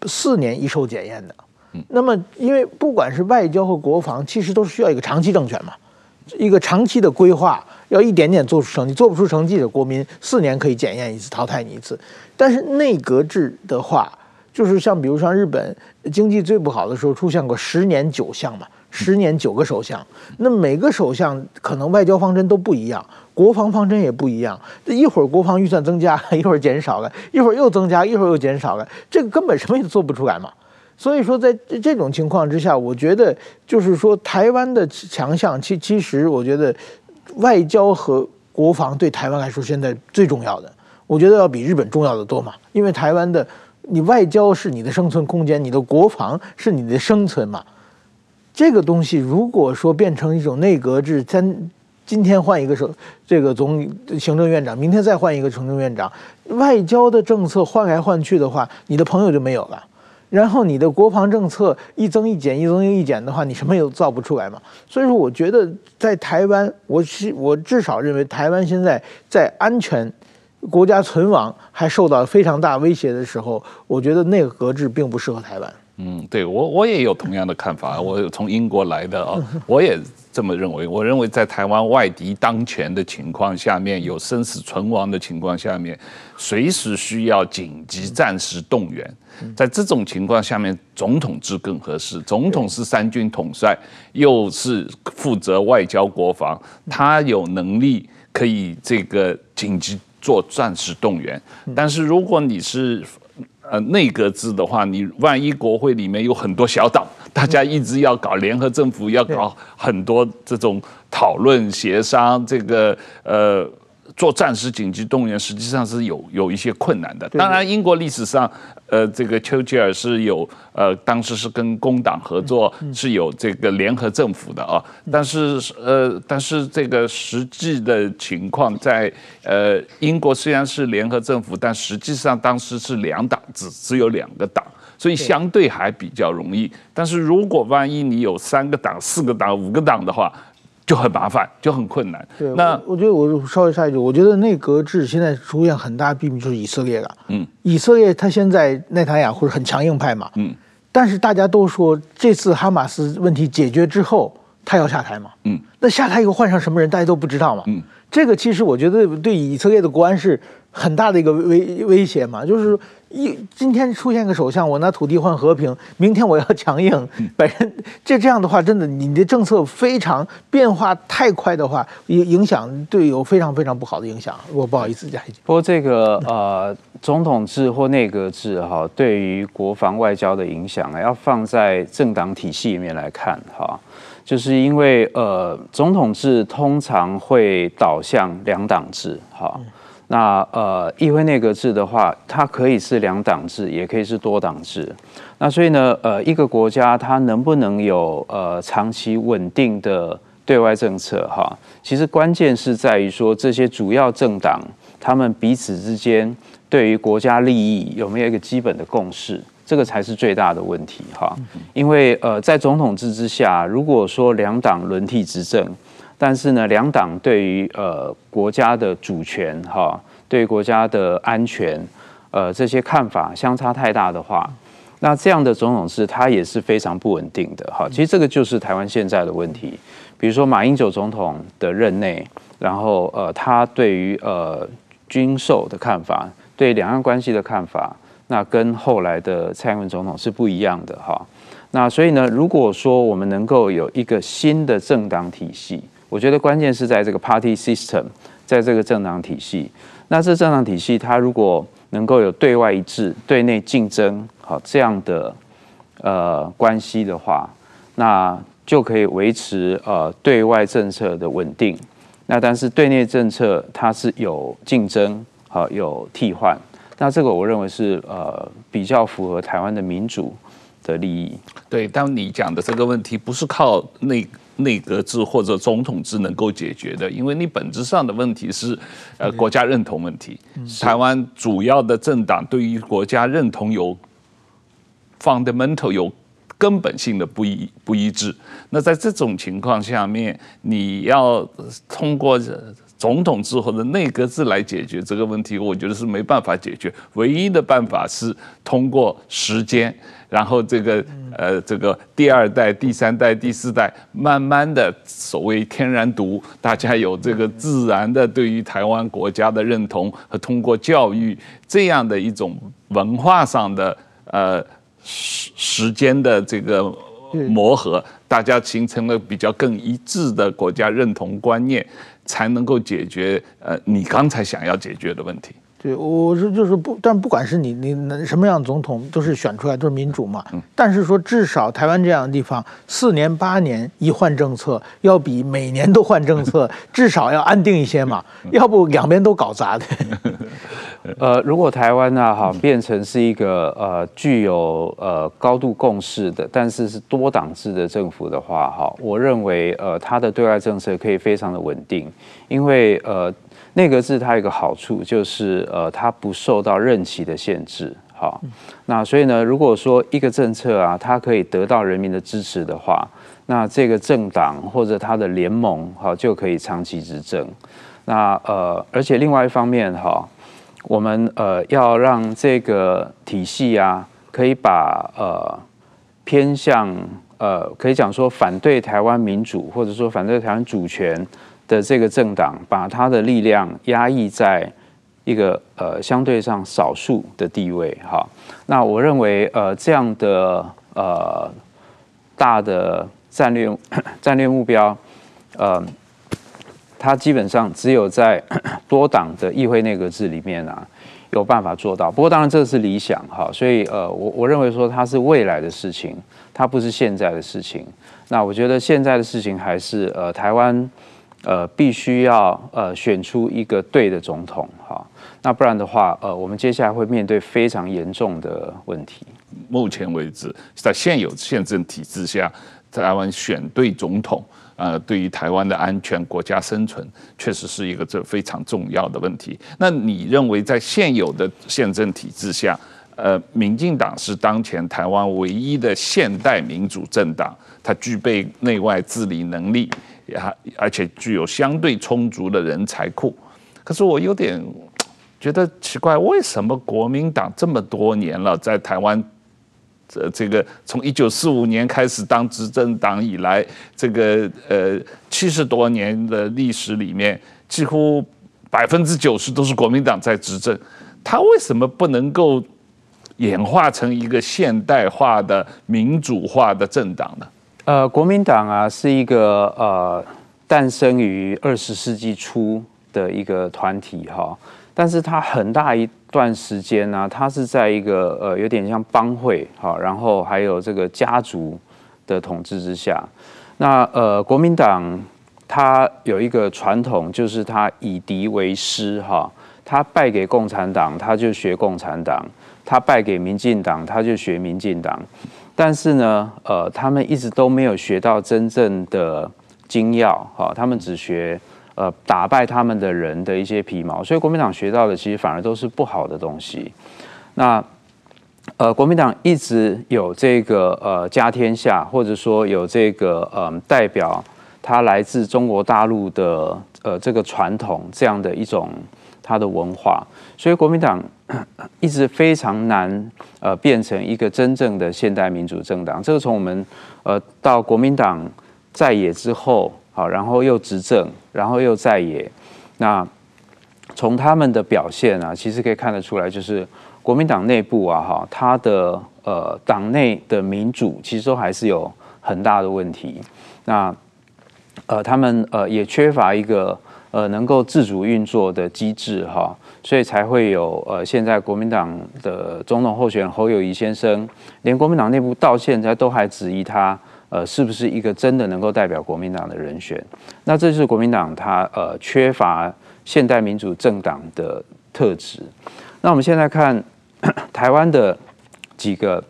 [0.06, 1.36] 四年一受检验的。
[1.90, 5.74] 那么，因为不管是外交和国防，其实都是需要一个长期政权嘛，
[6.38, 12.00] 一个长期的规划，要一点点做出成绩，做不出成绩的国民四年可以检验一次，淘汰你一次。
[12.36, 14.12] 但是内阁制的话，
[14.52, 15.76] 就是像比如像日本
[16.12, 18.66] 经济最不好的时候，出现过十年九项嘛。
[18.90, 20.06] 十年九个首相，
[20.38, 24.60] 那每个首相可能外交方针都不一样，国防方针也不一样。
[24.86, 30.52] 一会儿国防预算增加， 一会儿减少了，一会儿又增加，一会儿又减少了，这个根本什么也做不出来嘛。
[30.98, 33.34] 所以说，在这种情况之下，我觉得
[33.66, 36.76] 就是说，台湾的强项，其其实我觉得
[37.36, 40.70] 外交和国防对台湾来说现在最重要的，
[41.08, 42.54] 我觉得要比日本重要的多嘛。
[42.74, 43.48] 因为台湾的
[43.84, 47.64] 你外交是你的生存空间，你的国防是你的生存嘛。
[48.60, 51.70] 这个东西如果说变成一种内阁制，咱
[52.06, 52.94] 今天换一个首
[53.26, 56.12] 这个总行政院长，明天再换一个行政院长，
[56.50, 59.82] 外交的政策换来换去的话，你的朋友就没有了。
[60.30, 64.62] 然后你的国防政策一增一减，一增一减的话，你什么也造不出来嘛。
[64.90, 65.66] 所以说，我觉得
[65.98, 70.12] 在台湾，我是我至少认为台湾现在在安全、
[70.70, 75.74] 国家存亡还受到非常大威胁的时候，我觉得内阁制并不适合台湾。
[76.02, 80.00] 嗯，对我我也有同样的看法，我从英国来的啊，我也
[80.32, 80.88] 这么认为。
[80.88, 86.00] 我认为在台湾外敌当权的情况下面，有生死存亡的情况下面，
[86.38, 89.14] 随时需要紧急暂时动员。
[89.58, 92.22] 在这种情况下面，总统制更合适。
[92.22, 93.78] 总统是三军统帅，
[94.14, 96.58] 又是负责外交国防，
[96.90, 101.42] 他有能力可以这个紧急做暂时动员。
[101.76, 103.06] 但是如果你是
[103.70, 113.70] 呃，内阁制的话，你万一国会里面有很多小党，大家一直要搞联合政府，要搞很多这种讨论协商，这个呃。
[114.16, 117.28] 做战时紧急动员，实际上是有有一些困难的。
[117.30, 118.50] 当然，英国历史上，
[118.88, 124.84] 呃，这个丘吉尔是有呃，当时是跟工党合作，是有这个联合政府的啊。
[125.12, 129.12] 但是呃，但是这个实际的情况在
[129.44, 134.64] 呃，英国虽然是联合政府，但实际上当时是两党制，只有两个党，
[134.98, 136.72] 所以相对还比较容易。
[136.94, 140.34] 但是如果万一你有三个党、四个党、五个党的话，
[140.90, 142.28] 就很麻烦，就很困难。
[142.36, 147.12] 对，那我，我觉得我稍微插一句，我觉得内阁制现在出现很大弊病就是以色列了。
[147.28, 150.32] 嗯，以色列他现在内塔尼亚胡很强硬派嘛。
[150.34, 150.52] 嗯，
[150.92, 155.30] 但是大家都说这次哈马斯问题解决之后，他要下台嘛。
[155.44, 157.62] 嗯，那下台以后换上什么人，大家都不知道嘛。
[157.68, 162.76] 嗯，这个其实我觉得对以色列的国安是很大的一个威威胁嘛，就是。
[163.10, 167.74] 一今天出现个首相，我拿土地换和平，明天我要强硬，本身
[168.06, 174.36] 这这样的话，真的你的政策非常变化太快的话，影影响对有非常非常不好的影响。
[174.54, 175.40] 我不好意思讲一句。
[175.44, 183.80] 不过这个呃，总统制或内阁制哈，对于国防外交的影响啊，要放在政党体系里面来看哈，
[184.24, 189.60] 就是因为呃，总统制通常会导向两党制哈。
[190.12, 194.92] 那呃，议会内阁制的话，它可以是两党制，也可以是多党制。
[195.38, 201.56] 那所以呢，呃，一个国家它能不能有呃长期稳定的对外政策哈？
[201.84, 204.60] 其实关键是在于说，这些主要政党
[205.00, 206.36] 他们彼此之间
[206.68, 211.36] 对于国家利益有没有一个基本的共识，这个才是最大的问题哈。
[211.74, 215.64] 因为呃，在总统制之下，如果说两党轮替执政，
[216.20, 221.82] 但是呢，两党对于呃国家的主权哈，对于国家的安全，
[222.30, 224.48] 呃这些看法相差太大的话，
[225.00, 227.88] 那这样的总统制它也是非常不稳定的哈。
[227.90, 229.80] 其实这个就是台湾现在的问题。
[230.18, 232.22] 比如说马英九总统的任内，
[232.60, 234.68] 然后呃他对于呃
[235.08, 236.28] 军售的看法，
[236.58, 237.96] 对两岸关系的看法，
[238.28, 241.26] 那跟后来的蔡英文总统是不一样的哈。
[241.72, 248.04] 那所以呢，如果说我们能够有一个新的政党体系，我觉得关键是在这个 party system，
[248.46, 249.72] 在这个政党体系。
[250.08, 255.36] 那这政党体系，它如果能够有对外一致、对内竞争，好这样的
[256.02, 257.48] 呃关系的话，
[257.96, 261.78] 那就可以维持呃对外政策的稳定。
[262.26, 266.58] 那但是对内政策它是有竞争，好有替换。
[266.98, 270.36] 那这个我认为是呃比较符合台湾的民主
[270.84, 271.38] 的利益。
[271.70, 274.16] 对，但你讲的这个问题不是靠那
[274.60, 278.78] 内阁制或者总统制能够解决的，因为你本质上的问题是
[279.18, 280.40] 呃国家认同问题。
[280.80, 283.98] 台湾主要的政党对于国家认同有
[285.22, 286.12] fundamental 有
[286.58, 288.36] 根本性的不一不一致。
[288.70, 291.48] 那在这种情况下面，你要
[291.88, 292.40] 通过。
[293.00, 296.94] 总统制或者内阁制来解决这个问题，我觉得是没办法解决。
[297.14, 299.92] 唯一的办法是通过时间，
[300.30, 301.04] 然后这个
[301.38, 312.60] 呃这个第二代、第三代、第四代，慢慢的所谓天然独，大家有这个自然的对于台湾国家的认同，和通过教育这样的一种
[312.90, 314.62] 文化上的呃
[315.02, 316.94] 时时间的这个
[317.34, 321.86] 磨合，大家形成了比较更一致的国家认同观念。
[322.26, 325.56] 才能够解决呃你刚才想要解决的问题。
[325.82, 330.44] 对，我说就是不，但不管是你你什么样的总统，都是选出来都是民主嘛。
[330.52, 330.62] 嗯。
[330.76, 338.24] 但是说至少台湾这样的地方，四年八年一换政策，要比每年都换政策 至少要安定一些嘛。
[338.52, 339.86] 要不两边都搞砸的。
[341.18, 352.12] 呃，如果台湾呢，哈，变成是一个呃具有呃高度共识的，但是是多党制的政府的话，哈，我认为呃它的对外政策可以非常的稳定，
[352.50, 353.34] 因为呃
[353.74, 358.42] 内阁制它有一个好处就是呃它不受到任期的限制，好，
[358.86, 363.08] 那所以呢，如果说一个政策啊，它可以得到人民的支持的话，
[363.46, 367.48] 那这个政党或者它的联盟，哈，就可以长期执政。
[368.06, 370.28] 那呃，而且另外一方面，哈。
[370.86, 375.60] 我们呃要让这个体系啊，可以把呃
[376.24, 376.96] 偏向
[377.38, 381.28] 呃可以讲说反对台湾民主或者说反对台湾主权
[381.70, 384.70] 的这个政党，把他的力量压抑在
[385.24, 388.28] 一个呃相对上少数的地位哈。
[388.66, 391.50] 那我认为呃这样的呃
[392.36, 393.74] 大的战略
[394.22, 394.98] 战略目标
[395.56, 395.82] 呃。
[397.02, 398.44] 他基本上只有在
[398.86, 400.86] 多党的议会内阁制里面啊，
[401.32, 402.12] 有办法做到。
[402.12, 406.18] 不过当然这是理想哈，所以呃，我我认为说它是未来的事情，
[406.54, 407.88] 它不是现在的事情。
[408.28, 410.92] 那我觉得现在的事情还是呃，台湾
[411.44, 415.06] 呃必须要呃选出一个对的总统哈。
[415.42, 419.26] 那不然的话呃，我们接下来会面对非常严重的问题。
[419.68, 422.52] 目前为止，在现有宪政体制下，
[422.92, 424.44] 台湾选对总统。
[424.82, 427.06] 呃，对于台湾的安全、国家生存，
[427.38, 429.60] 确实是一个这非常重要的问题。
[429.78, 432.80] 那你认为，在现有的宪政体制下，
[433.18, 439.92] 呃，民进党是当前台湾唯一的现代民主政党，它具备内外治理能力，
[440.30, 443.36] 也而且具有相对充足的人才库。
[443.84, 444.64] 可是我有点
[445.40, 449.24] 觉得奇怪，为什么国民党这么多年了，在台湾？
[450.12, 453.64] 这这个从一九四五年开始当执政党以来，
[453.96, 458.26] 这个呃七十多年的历史里面，几乎
[458.72, 460.76] 百分之九十都是国民党在执政。
[461.24, 462.64] 他为什么不能够
[463.38, 467.48] 演化成一个现代化的民主化的政党呢？
[467.90, 470.24] 呃，国民党啊，是一个呃
[470.68, 472.80] 诞生于二十世纪初
[473.12, 474.56] 的一个团体哈，
[474.94, 476.08] 但是它很大一。
[476.32, 481.76] 段时间呢，他是在一个呃有点像帮会哈，然后还有这个家族
[482.28, 483.20] 的统治之下。
[483.78, 485.20] 那呃国民党
[485.68, 489.52] 他有一个传统，就是他以敌为师哈，
[489.84, 492.40] 他败给共产党，他就学共产党；
[492.86, 495.20] 他败给民进党，他就学民进党。
[495.80, 499.50] 但是呢，呃，他们一直都没有学到真正的
[499.88, 501.58] 精要哈，他们只学。
[501.96, 506.94] 呃，打败他们的人的一些皮毛，所以国民党学到的其实反而都是不好的东西。
[507.56, 507.84] 那
[508.78, 514.42] 呃，国民党一直有这个呃家天下，或者说有这个呃代表
[514.82, 518.90] 他来自中国大陆的呃这个传统这样的一种
[519.50, 520.22] 他的文化，
[520.56, 521.20] 所以国民党
[522.00, 526.22] 一直非常难呃变成一个真正的现代民主政党。
[526.22, 526.86] 这个从我们
[527.24, 528.48] 呃到国民党
[528.94, 529.92] 在野之后。
[530.12, 532.52] 好，然后又执政，然后又在野。
[532.98, 533.26] 那
[534.16, 536.86] 从他们的表现啊，其实可以看得出来，就是
[537.24, 543.40] 国民党内部啊，哈，他的呃党内的民主其实都还是有很大的问题。
[543.86, 544.14] 那
[545.06, 547.00] 呃，他们呃也缺乏一个
[547.32, 554.48] 呃能够自主运作的机制哈，所以才会有呃现在国民党的总统候选侯友宜先生，
[554.82, 557.18] 连国民党内部到现在都还质疑他。
[557.52, 560.24] 呃，是不是一个真的能够代表国民党的人选？
[560.66, 562.94] 那这就是国民党它呃缺乏
[563.26, 564.80] 现代民主政党的
[565.12, 565.64] 特质。
[566.22, 567.04] 那我们现在看
[567.74, 568.38] 台湾的
[568.98, 569.44] 几个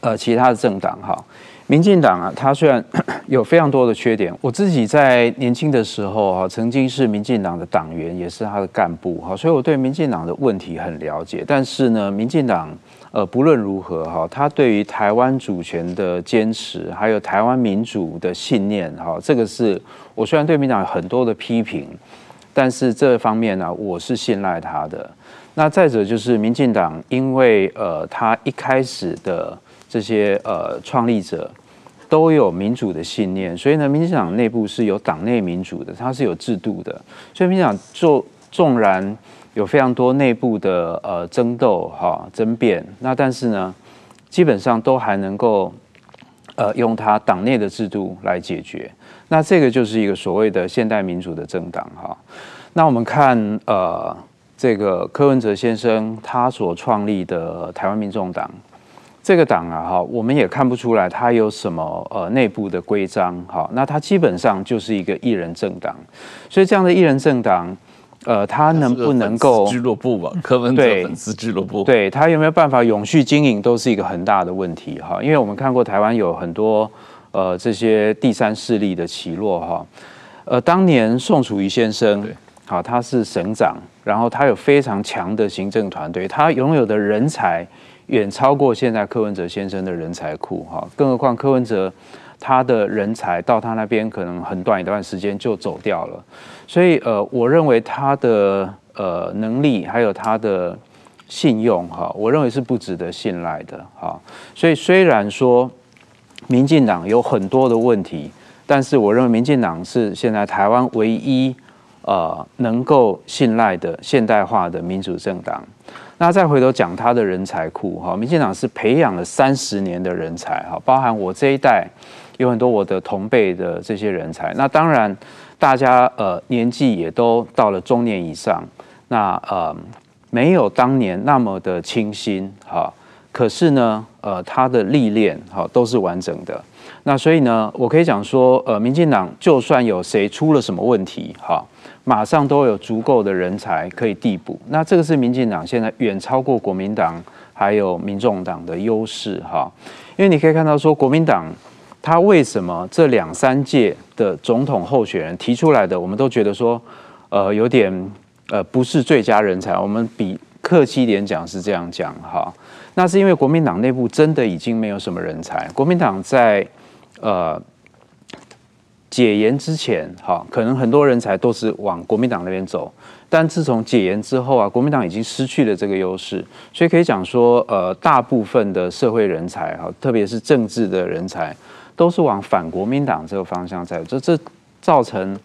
[0.00, 1.24] 呃其他的政党哈。
[1.68, 2.84] 民进党啊，它虽然
[3.26, 11.42] 有非常多的缺点，我自己在年轻的时候哈，曾经是民进党的党员，也是他的干部哈，所以我对民进党的问题很了解。
[11.44, 12.70] 但是呢，民进党
[13.10, 19.80] 呃，不论如何哈，他对于台湾主权的坚持，还有台湾民主的信念哈，这个是
[20.14, 21.88] 我虽然对民党有很多的批评，
[22.54, 25.10] 但是这方面呢，我是信赖他的。
[25.54, 29.58] 那再者就是民进党，因为呃，他一开始的。
[29.88, 31.50] 这些呃创立者
[32.08, 37.00] 都有民主的信念，所以呢，民进党内部是有党内民主的，它是有制度的。
[37.34, 39.16] 所以民进党就纵然
[39.54, 43.74] 有非常多内部的呃争斗哈争辩，那但是呢，
[44.28, 45.72] 基本上都还能够
[46.54, 48.90] 呃用它党内的制度来解决。
[49.28, 52.16] 那这个就是一个所谓的现代民主的政党哈。
[52.74, 54.16] 那我们看呃
[54.56, 58.48] 这个柯文哲先生他所创立的台湾民众党。
[59.26, 65.92] 这个党啊，哈，我们也看不出来它有什么呃内部的规章，哈，那它基本上就是一个一人政党，
[66.48, 67.76] 所以这样的一人政党，
[68.24, 70.30] 呃，它能不能够俱乐部吧？
[70.44, 76.88] 柯文哲粉丝俱乐部，对，它有没有办法永续经营，都是一个很大的问题，哈，因为我们看过台湾有很多
[77.32, 79.86] 呃这些第三势力的起落，哈，
[80.44, 82.24] 呃，当年宋楚瑜先生，
[82.64, 87.66] 好，他是省长，然后他有非常强的行政团队，他拥有的人才。
[88.06, 91.92] 远超过现在柯文哲先生的人才库哈，更何况柯文哲
[92.38, 96.24] 他的人才到他那边可能很短一段时间就走掉了，
[96.66, 100.78] 所以呃，我认为他的呃能力还有他的
[101.28, 104.20] 信用哈，我认为是不值得信赖的哈。
[104.54, 105.68] 所以虽然说
[106.46, 108.30] 民进党有很多的问题，
[108.66, 111.56] 但是我认为民进党是现在台湾唯一
[112.06, 115.62] 呃能够信赖的现代化的民主政党。
[116.18, 121.86] 那再回头讲他的人才库哈，民进党是培养了三十年的人才哈，包含我这一代
[122.38, 124.54] 有很多我的同辈的这些人才。
[124.54, 125.14] 那当然，
[125.58, 128.64] 大家呃年纪也都到了中年以上，
[129.08, 129.76] 那呃
[130.30, 132.90] 没有当年那么的清新哈，
[133.30, 136.64] 可是呢呃他的历练哈都是完整的。
[137.08, 141.64] 那所以呢，我可以讲说呃，民进党就算有谁出了什么问题哈。
[142.02, 147.20] 马上都有足够的人才可以递补，那这个是民进党现在远超过国民党
[147.52, 149.70] 还有民众党的优势哈，
[150.16, 151.46] 因为你可以看到说国民党
[152.02, 156.80] 他为什么这两三届的总统候选人提出来的，我们都觉得说
[157.28, 157.92] 呃有点
[158.50, 162.52] 呃不是最佳人才，我们比客气一点讲是这样讲哈，
[162.94, 166.64] 那是因为国民党内部真的已经没有什么人才，国民党在
[167.20, 167.62] 呃。
[169.08, 172.92] 解严之前，哈，可能很多人才都是往国民党那边走，
[173.30, 181.56] 但自从解严之后啊，国民党已经失去了这个优势，所以可以讲说，呃，大部分的社会人才，哈，特别是政治的人才，
[181.94, 184.38] 都是往反国民党这个方向在，这这
[184.82, 185.38] 造成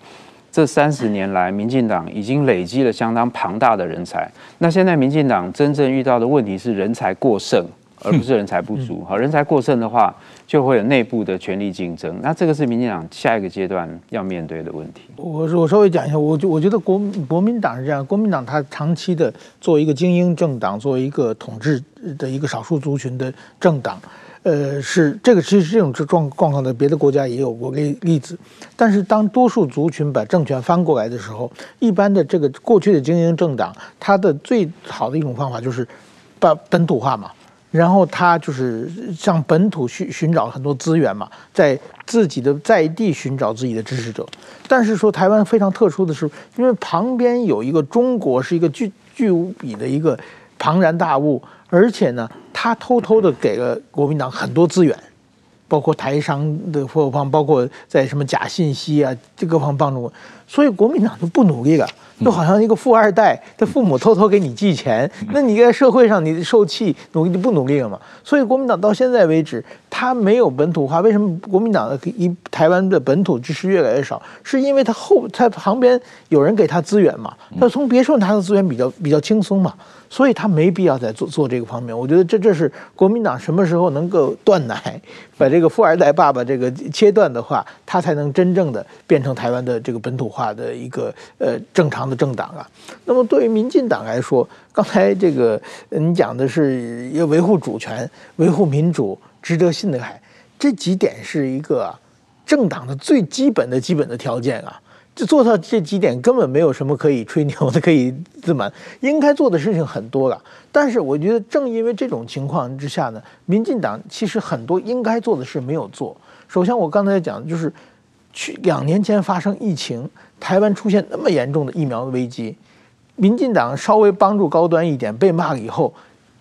[0.51, 7.65] 这三十年来，民进党已经累积了相当庞大的人才，那现在民进党真正遇到的问题是人才过剩。
[8.03, 10.13] 而不是人才不足，好，人才过剩的话，
[10.47, 15.01] 就会有内部的权力竞争，那这个是民进党下一个阶段要面对的问题。
[15.15, 21.81] 我我稍微讲一下，我就我觉得国国民党是这样，国民党它长期的作为一个精英政党，作为一个统治
[22.17, 24.01] 的一个少数族群的政党，
[24.43, 28.35] 呃，是这个其实这种状状况在别的国家也有过例例子，
[28.75, 35.87] 但是当多数族群把政权翻过来的时候，一般的这个过去的精英政党，它的最好的一种方法就是
[36.39, 37.29] 把本土化嘛。
[37.71, 44.27] 然后他就是向本土寻寻找很多资源嘛，在自己的在地寻找自己的支持者。
[44.67, 50.19] 但是说台湾非常特殊的是，因为旁边有一个中国是一个巨巨无比的一个
[50.59, 54.97] 庞然大物，而且呢，他偷偷的给了国民党很多资源，
[55.67, 60.11] 包括台商的货方，包括在什么假信息啊，这个方帮助，
[60.51, 61.87] 所以国民党就不努力了。
[62.23, 67.97] 就好像一个富二代，他父母偷偷给你寄钱，那你在社会上你受气，努力就不努力了嘛？
[68.23, 71.01] 所以国民党到现在为止，他没有本土化。
[71.01, 74.21] 为什么国民党的一台湾的本土支持越来越少？
[74.43, 77.33] 是因为他后他旁边有人给他资源嘛？
[77.59, 79.73] 他从别处拿的资源比较比较轻松嘛？
[80.07, 81.97] 所以他没必要再做做这个方面。
[81.97, 85.01] 我觉得这这是国民党什么时候能够断奶，
[85.39, 92.67] 把这个富二代爸爸这个切断的话，他才能真正的变成台湾的这个本土化的一个呃正常的政党啊。
[93.05, 100.19] 那么对于民进党来说，刚才这个你讲的是要维护主权、维护民主、值得信赖，
[100.57, 101.93] 这几点是一个
[102.45, 104.81] 政党的最基本的基本的条件啊。
[105.13, 108.71] 就做到这几点，根本没有什么可以吹牛的，可以自满。
[109.01, 116.15] 应该做的事情很多了，但是我觉得正因为这种情况之下呢，民进党其实很多应该做的事没有做。
[116.47, 117.71] 首先，我刚才讲的就是，
[118.33, 120.09] 去两年前发生疫情，
[120.39, 122.55] 台湾出现那么严重的疫苗的危机，
[123.15, 125.93] 民进党稍微帮助高端一点，被骂了以后，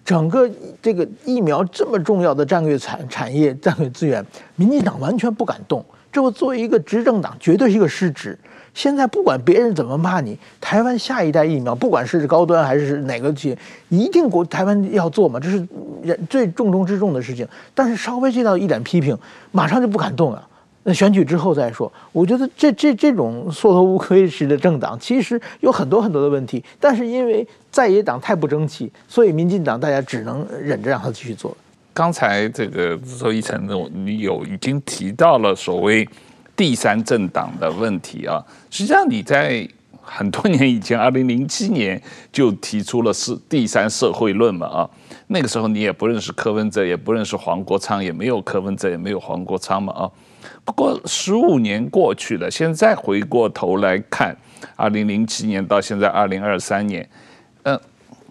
[0.05, 0.49] 整个
[0.81, 4.25] 这个疫苗这么重要的战略产产业、战略资源，
[4.57, 5.85] 民进党完全不敢动。
[6.13, 8.37] 这我作为一个执政党，绝对是一个失职。
[8.75, 15.67] 现在不管别人怎么骂你，台湾下一代疫苗，不管是高端还是哪个企业，一定国台湾要做嘛，这是
[16.03, 17.47] 人最重中之重的事情。
[17.75, 19.17] 但是稍微接到一点批评，
[19.53, 20.47] 马上就不敢动了。
[20.95, 21.91] 选举之后再说。
[22.13, 26.63] 我觉得这这这种缩头乌龟式的政党，其实有很多很多的问题。
[26.79, 31.57] 但是因为在野党太不争气，所以民进党大家只能忍着让他继续做。
[31.93, 36.09] 刚才这个周一成，你有已经提到了所谓
[36.55, 38.43] 第三政党的问题啊。
[38.71, 39.69] 实际上你在
[40.01, 42.01] 很多年以前，二零零七年
[42.33, 44.91] 就提出了是第三社会论嘛啊。
[45.27, 50.11] 那个时候你也不认识柯文哲，也不认识黄国昌，也没有柯文哲，也没有黄国昌嘛啊。
[50.65, 54.37] 不过十五年过去了，现在回过头来看，
[54.77, 57.09] 二零零七年到现在二零二三年，
[57.63, 57.81] 呃，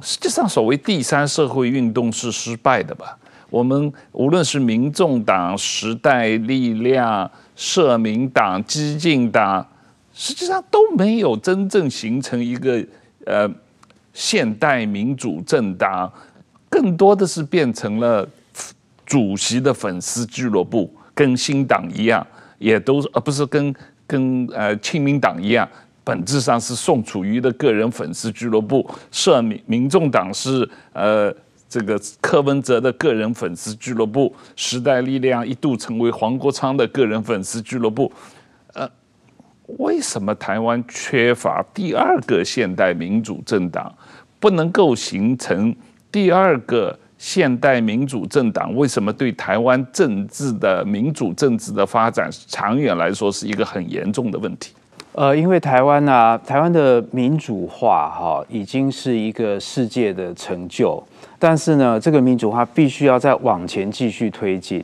[0.01, 3.17] 实际上所谓第三社会运动是失败的吧？
[3.49, 9.67] 我们无论是民众党、时代力量、社民党、激进党，
[10.13, 12.86] 实际上都没有真正形成一个
[13.25, 13.49] 呃
[14.13, 16.13] 现代民主政党，
[16.69, 18.27] 更多的是变成了
[19.03, 22.26] 主席的粉丝俱乐部，跟新党一样，
[22.59, 23.76] 也都是而不是跟
[24.07, 25.67] 跟呃亲民党一样，
[26.05, 31.36] 本质上是宋楚瑜的个人粉丝俱乐部，社民民众党是呃。
[31.72, 38.11] 这个柯文哲的个人粉丝俱乐部，时代力量一度成为黄国昌的个人粉丝俱乐部。
[38.74, 38.89] 呃，
[39.78, 43.95] 为什么台湾缺乏第二个现代民主政党，
[44.39, 45.76] 不能够形成
[46.11, 48.74] 第二个现代民主政党？
[48.76, 54.74] 为什么对台湾政治的民主政治的发展，长远来说是一个很严重的问题？
[55.11, 61.03] 呃，因为台湾啊，台湾的民主化哈，已经是一个世界的成就。
[61.38, 64.82] 但是呢，这个民主化必须要再往前继续推进。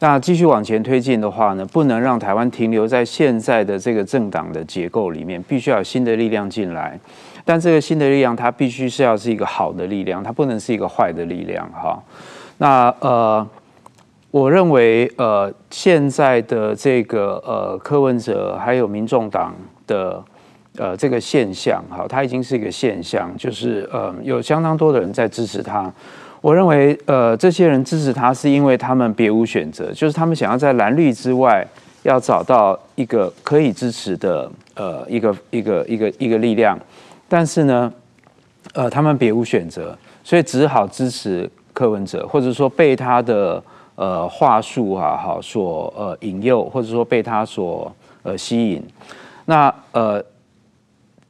[0.00, 6.98] 那继续往前推进的话呢，不能让台湾停留在现在的这个政党的结构里面，必须要有新的力量进来。
[7.46, 11.66] 但这个新的力量，它必须是要是一个好的力量，它不能是一个坏的力量。
[11.72, 11.98] 哈，
[12.58, 13.48] 那呃，
[14.30, 19.54] 我认为呃，现在的这个呃柯文哲还有民众党
[19.86, 20.22] 的。
[20.78, 25.90] 呃，这个现象哈，它已经是一个现象，就是呃，有相当多的人在支持他。
[26.42, 31.66] 我认为，呃，这些人支持他是因为他们别无选择，就是他们想要在蓝绿之外，
[32.02, 36.78] 要找到一个可以支持的呃一个一个一个一个力量。
[37.28, 37.92] 但是呢，
[38.74, 43.62] 呃，他们别无选择，所以只好支持柯文哲，或者说被他的
[43.94, 48.82] 呃话术啊，好所呃引诱，或者说被他所呃吸引。
[49.44, 50.24] 那呃。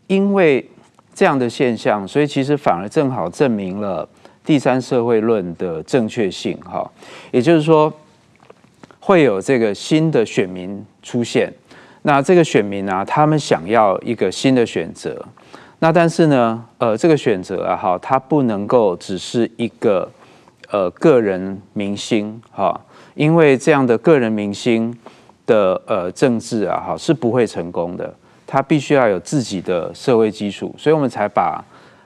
[0.08, 0.64] 因为
[1.12, 4.08] 这样的现象，所以其实反而正好证明了
[4.44, 6.56] 第三社会论的正确性。
[6.60, 6.88] 哈，
[7.32, 7.92] 也就是说，
[9.00, 11.52] 会有这个新的选民出现。
[12.02, 15.20] 那这个选民啊，他们想要一个新的选择。
[15.78, 20.10] 那但是呢，呃，这个选择啊，哈，它不能够只是一个
[20.70, 22.80] 呃个人明星，哈，
[23.14, 24.96] 因为这样的个人明星
[25.44, 28.12] 的呃政治啊，哈，是不会成功的。
[28.46, 31.62] 他必须要有自己的社会基础，所以我们才把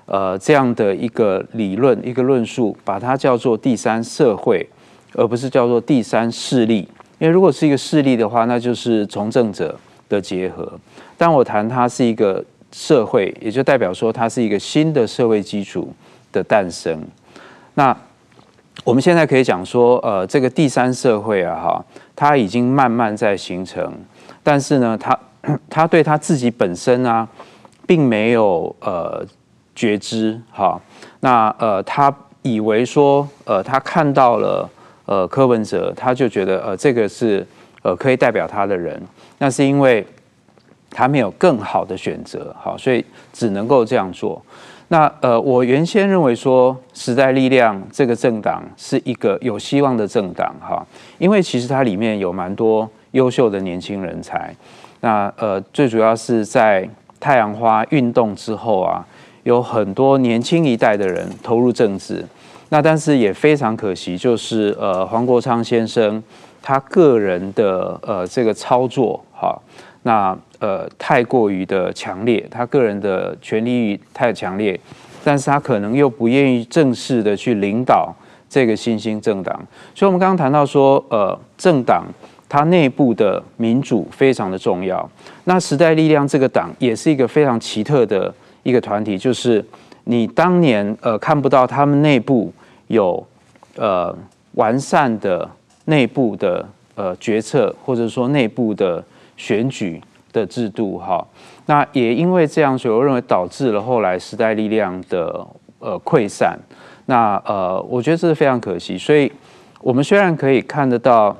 [0.06, 4.66] 呃这样的一个理论、一个论述，把它叫做第三社会，
[5.14, 6.88] 而不是叫做第三势力。
[7.18, 10.72] 因为如果是一个势力的话，那就是从政者的结合。
[11.18, 12.42] 但我谈它是一个
[12.72, 15.92] 社会，也就代表说它是一个新的社会基础
[16.32, 17.02] 的诞生。
[17.74, 17.96] 那
[18.84, 21.84] 我们现在可以讲说，呃，这个第三社会啊，哈，
[22.16, 23.92] 它已经慢慢在形成，
[24.42, 25.18] 但是呢，它
[25.70, 27.26] 他对他自己本身啊，
[27.86, 29.24] 并没有呃
[29.74, 30.78] 觉知哈。
[31.20, 34.68] 那呃，他以为说呃，他看到了
[35.06, 37.46] 呃柯文哲，他就觉得呃这个是
[37.82, 39.00] 呃可以代表他的人。
[39.38, 40.06] 那是因为
[40.91, 44.41] 他没有更好的选择，好，所以只能够这样做。
[44.88, 50.84] 那呃，我原先认为说时代力量这个政党是一个有希望的政党哈，
[51.18, 54.53] 因为其实它里面有蛮多优秀的年轻人才。
[55.01, 56.88] 那呃，最主要是在
[57.20, 59.07] 太阳花运动之后啊，
[59.45, 62.24] 有很多年轻一代的人投入政治。
[62.70, 66.22] 那但是也非常可惜，就是呃，黄国昌先生
[66.61, 69.57] 他个人的呃这个操作哈，
[70.03, 74.78] 那呃太过于的强烈，他个人的权力欲太强烈，
[75.22, 78.14] 但是他可能又不愿意正式的去领导
[78.48, 79.55] 这个新兴政党，
[79.94, 82.07] 所以我们刚刚谈到说，呃，政党
[82.48, 85.09] 它内部的民主非常的重要。
[85.44, 88.32] 那时代力量这个党也是一个非常奇特的
[88.62, 89.64] 一个团体，就是
[90.05, 92.53] 你当年呃看不到他们内部
[92.88, 93.26] 有
[93.76, 94.16] 呃
[94.53, 95.48] 完善的。
[95.86, 99.03] 内部的呃决策，或者说内部的
[99.41, 99.99] 选举
[100.34, 101.26] 的制度，哈，
[101.64, 105.47] 那也因为这样，所以我认为导致了后来时代力量的
[105.78, 106.59] 呃溃散。
[107.07, 108.99] 那呃，我觉得这是非常可惜。
[108.99, 109.32] 所以，
[109.80, 111.34] 我们虽然可以看得到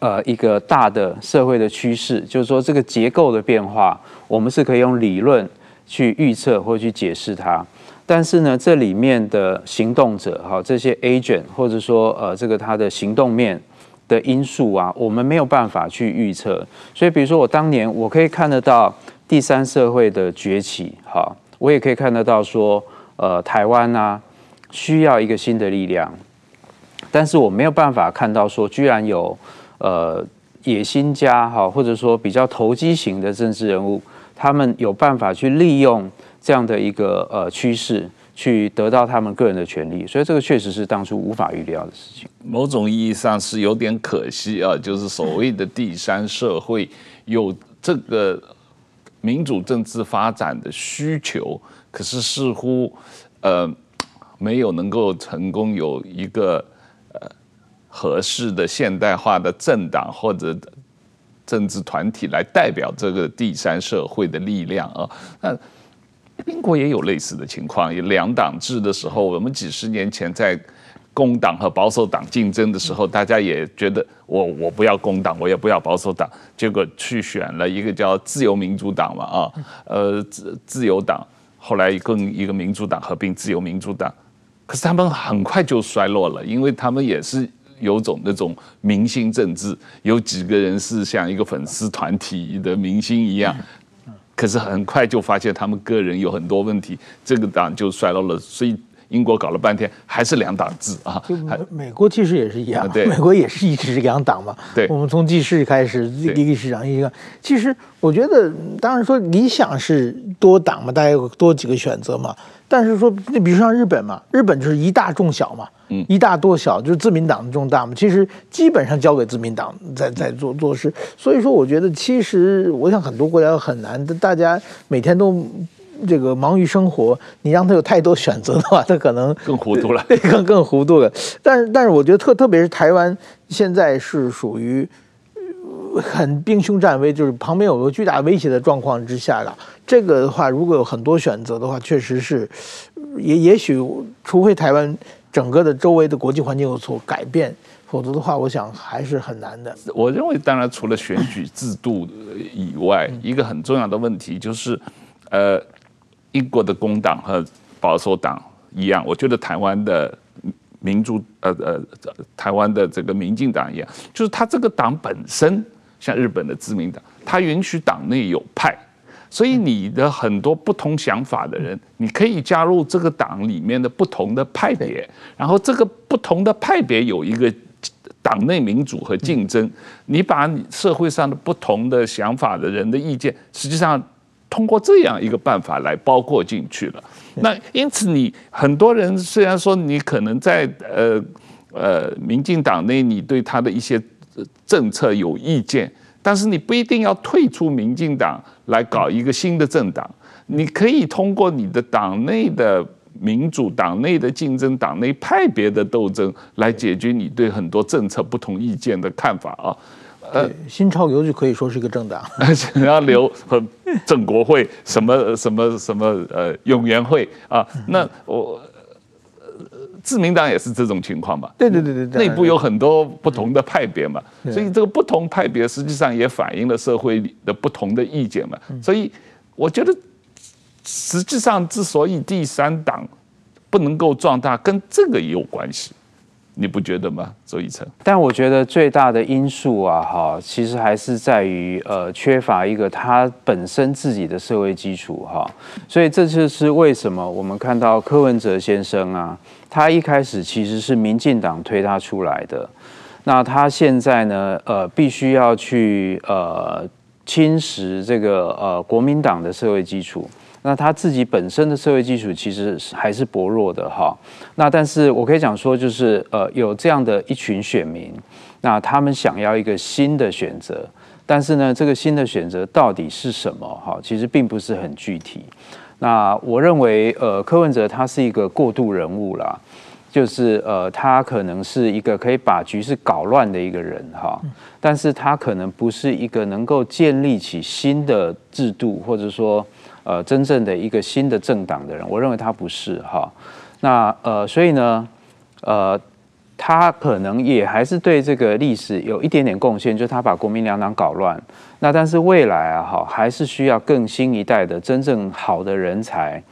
[0.00, 5.48] 呃一个大的社会的趋势，就是说这个结构的变化，我们是可以用理论
[5.86, 7.64] 去预测或去解释它。
[8.04, 13.60] 但是呢，这里面的行动者哈，这些 agent 或者说呃，这个他的行动面
[14.08, 16.66] 的因素啊，我们没有办法去预测。
[16.94, 18.94] 所以，比如说我当年我可以看得到
[19.26, 22.82] 第三社会的崛起，哈，我也可以看得到说，
[23.16, 24.20] 呃，台湾啊
[24.70, 26.12] 需要一个新的力量，
[27.10, 29.36] 但是我没有办法看到说，居然有
[29.78, 30.24] 呃
[30.64, 34.00] 野心家哈，或者说比较投机型的政治人物，
[34.34, 36.10] 他们有办法去利用。
[36.38, 42.28] 这样的一个呃趋势，去得到他们个人的权利，所以这个确实是当初无法预料的事情。
[42.46, 46.88] 某种意义上是有点可惜啊， 就是所谓的第三社会
[47.24, 48.40] 有这个
[49.20, 52.94] 民主政治发展的需求，可是似乎
[53.40, 53.68] 呃
[54.38, 56.64] 没有能够成功有一个
[57.12, 57.28] 呃
[57.88, 60.56] 合适的现代化的政党或者
[61.44, 65.58] 政治团体来代表这个第三社会的力量啊，那。
[66.44, 70.54] 英国也有类似的情况，有两党制的时候，我们几十年前在
[71.16, 79.52] 工党和保守党竞争的时候，大家也觉得我我不要工党，我也不要保守党，结果去选了一个叫自由民主党嘛，啊，
[79.86, 84.12] 呃，自自由党，后来跟一个民主党合并，自由民主党，
[84.66, 87.48] 可是他们很快就衰落了，因为他们也是
[87.80, 93.56] 有种那种明星政治，有几个人是像一个粉丝团体的明星一样。
[94.34, 98.38] 可是很快就发现他们个人有很多问题，这个党就衰落了。
[98.38, 98.76] 所以
[99.08, 101.22] 英国搞了半天还是两党制啊。
[101.28, 104.56] 就美美国其实也是一样，对，美国也是一直是两党嘛。
[104.74, 107.10] 对，我们从记事开始，一个一个市长一个。
[107.40, 112.34] 其实我觉得，当然说理想是多党嘛，大家有多几个选择嘛。
[112.68, 117.94] 但是说，那比如像日本嘛，日本就是一大众小嘛，嗯，一大多小，就是自民党重大嘛。
[117.94, 120.92] 其实基本上交给自民党在在做做事。
[121.16, 125.46] 所以说，我觉得其实我想很多国家很难，大家每天都
[126.06, 131.12] 这个忙于生活，你让他有太多选择的话， 他可能更糊涂了， 对，更更糊涂了。
[131.42, 133.16] 但是但是，我觉得特特别是台湾
[133.48, 134.88] 现在是属于。
[135.98, 139.58] 很兵凶战危，就是旁边有个巨大威胁的状况之下了。
[139.86, 142.46] 这个的话，如果有很多选择的话，确实是，
[143.16, 143.82] 也也许，
[144.22, 144.94] 除非台湾
[145.32, 147.54] 整个的周围的国际环境有所改变，
[147.86, 149.74] 否则的话，我想还是很难的。
[149.94, 152.06] 我认为，当然除了选举制度
[152.52, 154.78] 以外，一个很重要的问题就是，
[155.30, 155.58] 呃，
[156.36, 157.44] 英国的工党和
[157.80, 158.42] 保守党
[158.74, 160.16] 一样，我觉得台湾的。
[160.80, 161.82] 民主呃呃，
[162.36, 165.64] 台湾的这个民进党一样，就是他这个党本身
[165.98, 168.76] 像日本的自民党，他允许党内有派，
[169.28, 177.52] 所以你的很多不同想法的人，你可以加入这个党里面的不同的派别，然后这个不同的派别有一个
[178.22, 179.68] 党内民主和竞争，
[180.04, 184.00] 你把你社会上的不同的想法的人的意见，实际上。
[184.56, 187.04] 通过这样一个办法来包括进去了，
[187.34, 191.22] 那因此你很多人虽然说你可能在呃
[191.74, 194.02] 呃民进党内你对他的一些
[194.64, 195.92] 政策有意见，
[196.22, 200.08] 但是你不一定要退出民进党来搞一个新的政党，
[200.46, 202.82] 你可以通过你的党内的
[203.20, 209.76] 民主、党内的竞争、党内派别的斗争来解决你对很多政策不同意见的看法啊。
[210.32, 212.22] 呃，新潮流就可以说是一个政党，
[212.54, 213.62] 想要留和
[214.04, 218.60] 正国会什么什么什么呃永援会啊，那我
[220.02, 221.50] 自民党也是这种情况嘛？
[221.58, 224.22] 对对对对对，内部有很多不同的派别嘛，
[224.52, 229.10] 所以这个不同派别实际上也反映了社会的不同的意见嘛，所以
[229.54, 229.92] 我觉得
[230.84, 233.06] 实际上之所以第三党
[233.68, 235.92] 不能够壮大，跟这个也有关系。
[236.58, 237.86] 你不觉得吗，周一成？
[238.02, 245.46] 但我觉得最大的因素啊，哈，其实还是在于呃，缺乏一个他本身自己的社会基础哈。
[245.86, 249.38] 所以这就是为什么我们看到柯文哲先生啊，
[249.68, 252.66] 他一开始其实是民进党推他出来的。
[253.24, 256.88] 那他现在呢，呃，必须要去呃
[257.26, 260.26] 侵蚀这个呃国民党的社会基础。
[260.66, 264.12] 那他自己本身的社会基础其实还是薄弱的哈。
[264.56, 268.12] 那但是我可以讲说，就是呃有这样的一群选民，
[268.62, 270.84] 那他们想要一个新的选择，
[271.24, 273.96] 但是呢，这个新的选择到底是什么哈？
[274.02, 275.44] 其实并不是很具体。
[276.00, 279.56] 那我认为，呃，柯文哲他是一个过渡人物啦。
[280.08, 284.40] 就是呃，他可能是一个可以把局势搞乱的一个人哈，
[284.80, 289.66] 但是他可能不是一个能够建立起新的制度，或者说
[290.06, 292.08] 呃真正的一个新的政党的人。
[292.08, 293.30] 我认为他不是哈。
[293.80, 295.06] 那呃，所以呢，
[295.60, 296.00] 呃，
[296.56, 301.38] 他可能也还是对这个历史有一点点贡献，就是他把国民两党搞乱。
[301.80, 306.42] 那但是未来啊，哈，还是需要更新一代的真正好的人才。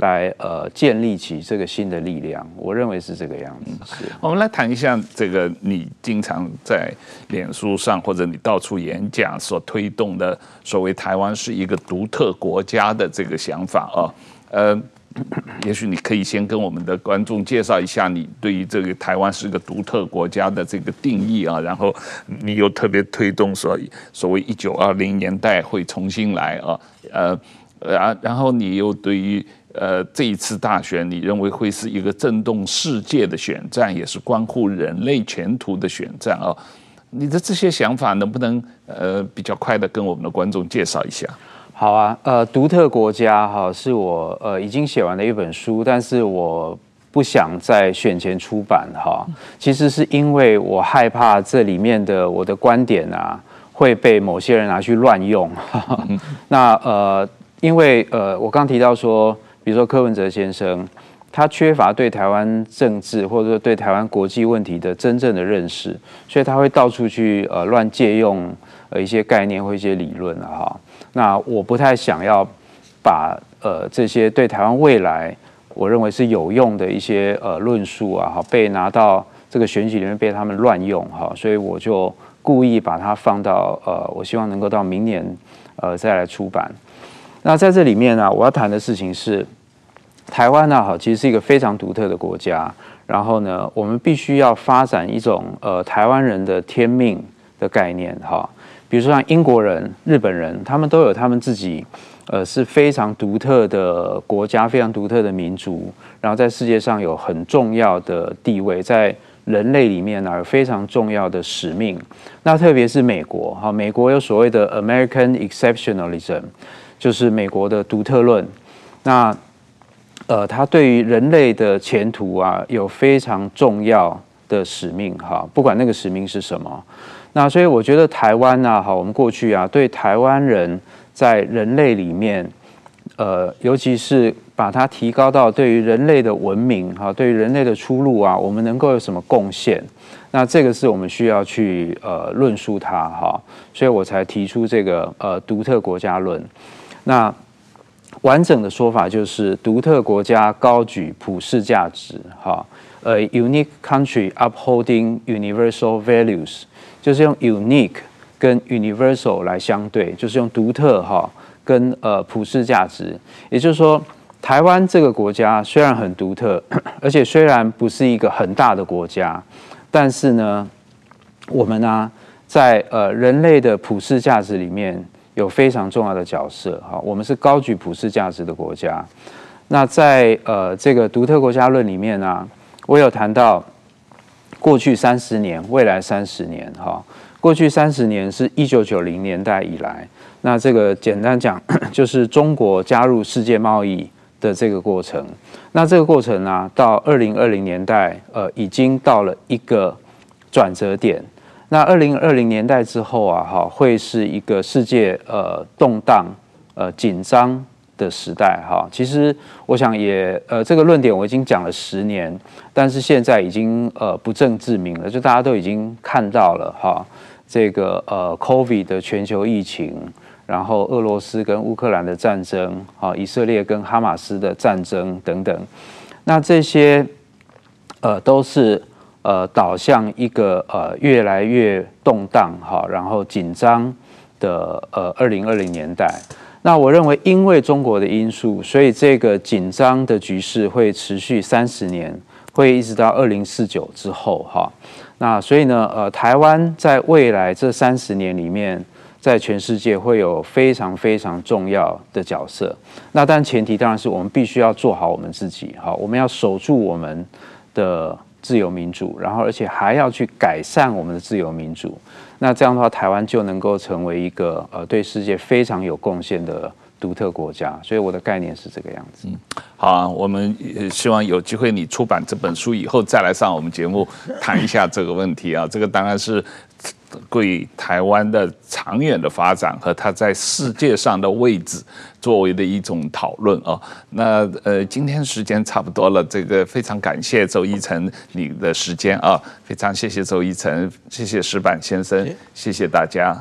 [0.00, 3.94] 来呃，建立起这个新的力量，我认为是这个样子。
[4.20, 6.90] 我们来谈一下这个你经常在
[7.28, 14.00] 脸书上或者你到处演讲所推动的所谓台湾是一个独特国家的这个想法啊。
[14.50, 14.82] 呃，
[15.66, 21.94] 也许你可以先跟我们的观众介绍一下你对于这个台湾是一个独特国家的这个定义啊，然后
[22.26, 23.78] 你又特别推动所
[24.12, 26.80] 所谓一九二零年代会重新来啊，
[27.12, 27.40] 呃，
[27.80, 36.50] 然然后你又对于呃，这一次大选，你认为会是一个震动世界的选战，也是关乎人类前途的选战啊？
[37.10, 41.24] 你的这些想法能不能呃比较快的跟我们的观众介绍一下？
[41.72, 46.76] 好啊，呃，独特国家哈是我呃已经写完的一本书，但是我
[47.12, 49.24] 不想在选前出版哈。
[49.56, 53.40] 其实是因为我害怕这里面的我的观点啊
[53.72, 55.48] 会被某些人拿去乱用。
[56.48, 57.28] 那呃，
[57.60, 59.36] 因为呃，我刚提到说。
[59.62, 60.86] 比如说柯文哲先生，
[61.32, 65.96] 他缺乏对台湾政治或者说对台湾国际问题的真正的认识，
[66.28, 68.52] 所以他会到处去呃乱借用
[68.88, 70.80] 呃一些概念或一些理论啊哈。
[71.12, 72.46] 那我不太想要
[73.02, 75.36] 把呃这些对台湾未来
[75.74, 85.24] 我认为是有用的一些呃论述啊哈被拿到这个选举里面被他们乱用哈，所以我就故意把它放到呃我希望能够到明年
[85.76, 86.70] 呃再来出版。
[87.42, 89.46] 那在这里面呢，我要谈的事情是，
[90.26, 92.72] 台湾呢，哈，其实是一个非常独特的国家。
[93.06, 97.20] 然后呢，我们必须要发展一种呃台湾人的天命
[97.58, 98.48] 的概念，哈。
[98.88, 101.84] 比如说像英国人、日本人，他们都有他们自己
[102.26, 109.14] 呃是非常独特的国家，非常独特的民族，然后在世界上有很重要的地位，在
[109.44, 111.98] 人类里面呢有非常重要的使命。
[112.42, 116.42] 那特别是美国，哈，美国有所谓的 American Exceptionalism。
[117.00, 118.46] 就是美国的独特论，
[119.02, 119.36] 那
[120.26, 124.16] 呃，他对于人类的前途啊，有非常重要
[124.48, 126.84] 的使命哈，不管那个使命是什么。
[127.32, 130.78] 那所以我觉得台湾呢，哈，我们过去啊，对台湾人
[131.14, 132.48] 在人类里面，
[133.16, 139.82] 呃，尤其是把它提高到对于人类的文明哈，对于人类的出路啊，我们能够有什么贡献？
[140.32, 143.40] 那这个是我们需要去呃论述它哈，
[143.74, 146.40] 所以我才提出这个呃独特国家论。
[147.04, 147.32] 那
[148.22, 152.64] 完整的说法就是，独特国家高举普世价值，哈，
[153.02, 156.62] 呃，unique country upholding universal values，
[157.00, 157.96] 就是用 unique
[158.38, 161.30] 跟 universal 来相对，就是用独特哈
[161.64, 164.02] 跟呃普世价值，也就是说，
[164.42, 166.62] 台湾这个国家虽然很独特，
[167.00, 169.42] 而且虽然不是一个很大的国家，
[169.90, 170.68] 但是呢，
[171.48, 172.10] 我们呢、
[172.46, 175.02] 在呃人类的普世价值里面。
[175.40, 179.04] 有非常重要的角色哈，我们是高举普世价值的国家。
[179.68, 182.46] 那在呃这个独特国家论里面呢、
[182.86, 183.64] 我有谈到
[184.58, 187.02] 过去三十年、未来三十年哈。
[187.40, 190.06] 过去三十年是一九九零年代以来，
[190.42, 191.60] 那这个简单讲
[191.90, 194.06] 就是中国加入世界贸易
[194.40, 195.26] 的这个过程。
[195.72, 199.96] 那这个过程呢、到二零二零年代呃已经到了一个
[200.52, 201.24] 转折点。
[201.72, 206.26] 那二零二零年代之后啊，哈，会是一个世界呃动荡、
[206.74, 207.64] 呃紧张
[207.96, 208.88] 的时代哈。
[208.90, 209.34] 其实
[209.66, 212.36] 我想也呃这个论点我已经讲了十年，
[212.72, 217.06] 但是现在已经呃不证自明了，就大家都已经看到了哈，
[217.46, 219.96] 这个呃 COVID 的全球疫情，
[220.46, 225.56] 然后俄罗斯跟乌克兰的战争，哈，以色列跟哈马斯的战争等等，
[226.24, 227.06] 那这些
[228.00, 228.82] 呃都是。
[229.22, 233.94] 呃，导向一个呃越来越动荡哈，然后紧张
[234.38, 236.08] 的呃二零二零年代。
[236.62, 242.18] 那我认为，因为中国的因素，所以这个紧张的局势会持续三十年，
[242.52, 244.70] 会一直到二零四九之后哈。
[245.18, 248.82] 那所以呢，呃，台湾在未来这三十年里面，
[249.20, 252.74] 在全世界会有非常非常重要的角色。
[253.12, 257.24] 那但前提当然是我们必须要做好我们自己，好，我们要守住我们
[257.74, 261.98] 的自由民主，然后而且还要去改善我们的自由民主。
[262.38, 267.78] 那这样的话，台湾就能够成为一个呃对世界非常有贡献的独特国家。
[267.82, 269.28] 所以我的概念是这个样子。
[269.76, 270.56] 好啊，我们
[270.90, 274.06] 希望有机会你出版这本书以后再来上我们节目
[274.40, 275.66] 谈一下这个问题啊。
[275.70, 276.44] 这个当然是。
[277.30, 281.82] 对台湾的长远的发展和它在世界上的位置
[282.20, 283.80] 作为的一种讨论啊，
[284.10, 293.36] 那呃，今天时间差不多了，这个非常感谢周一成你的时间啊，非常谢谢周一成，谢谢石板先生，谢谢大家。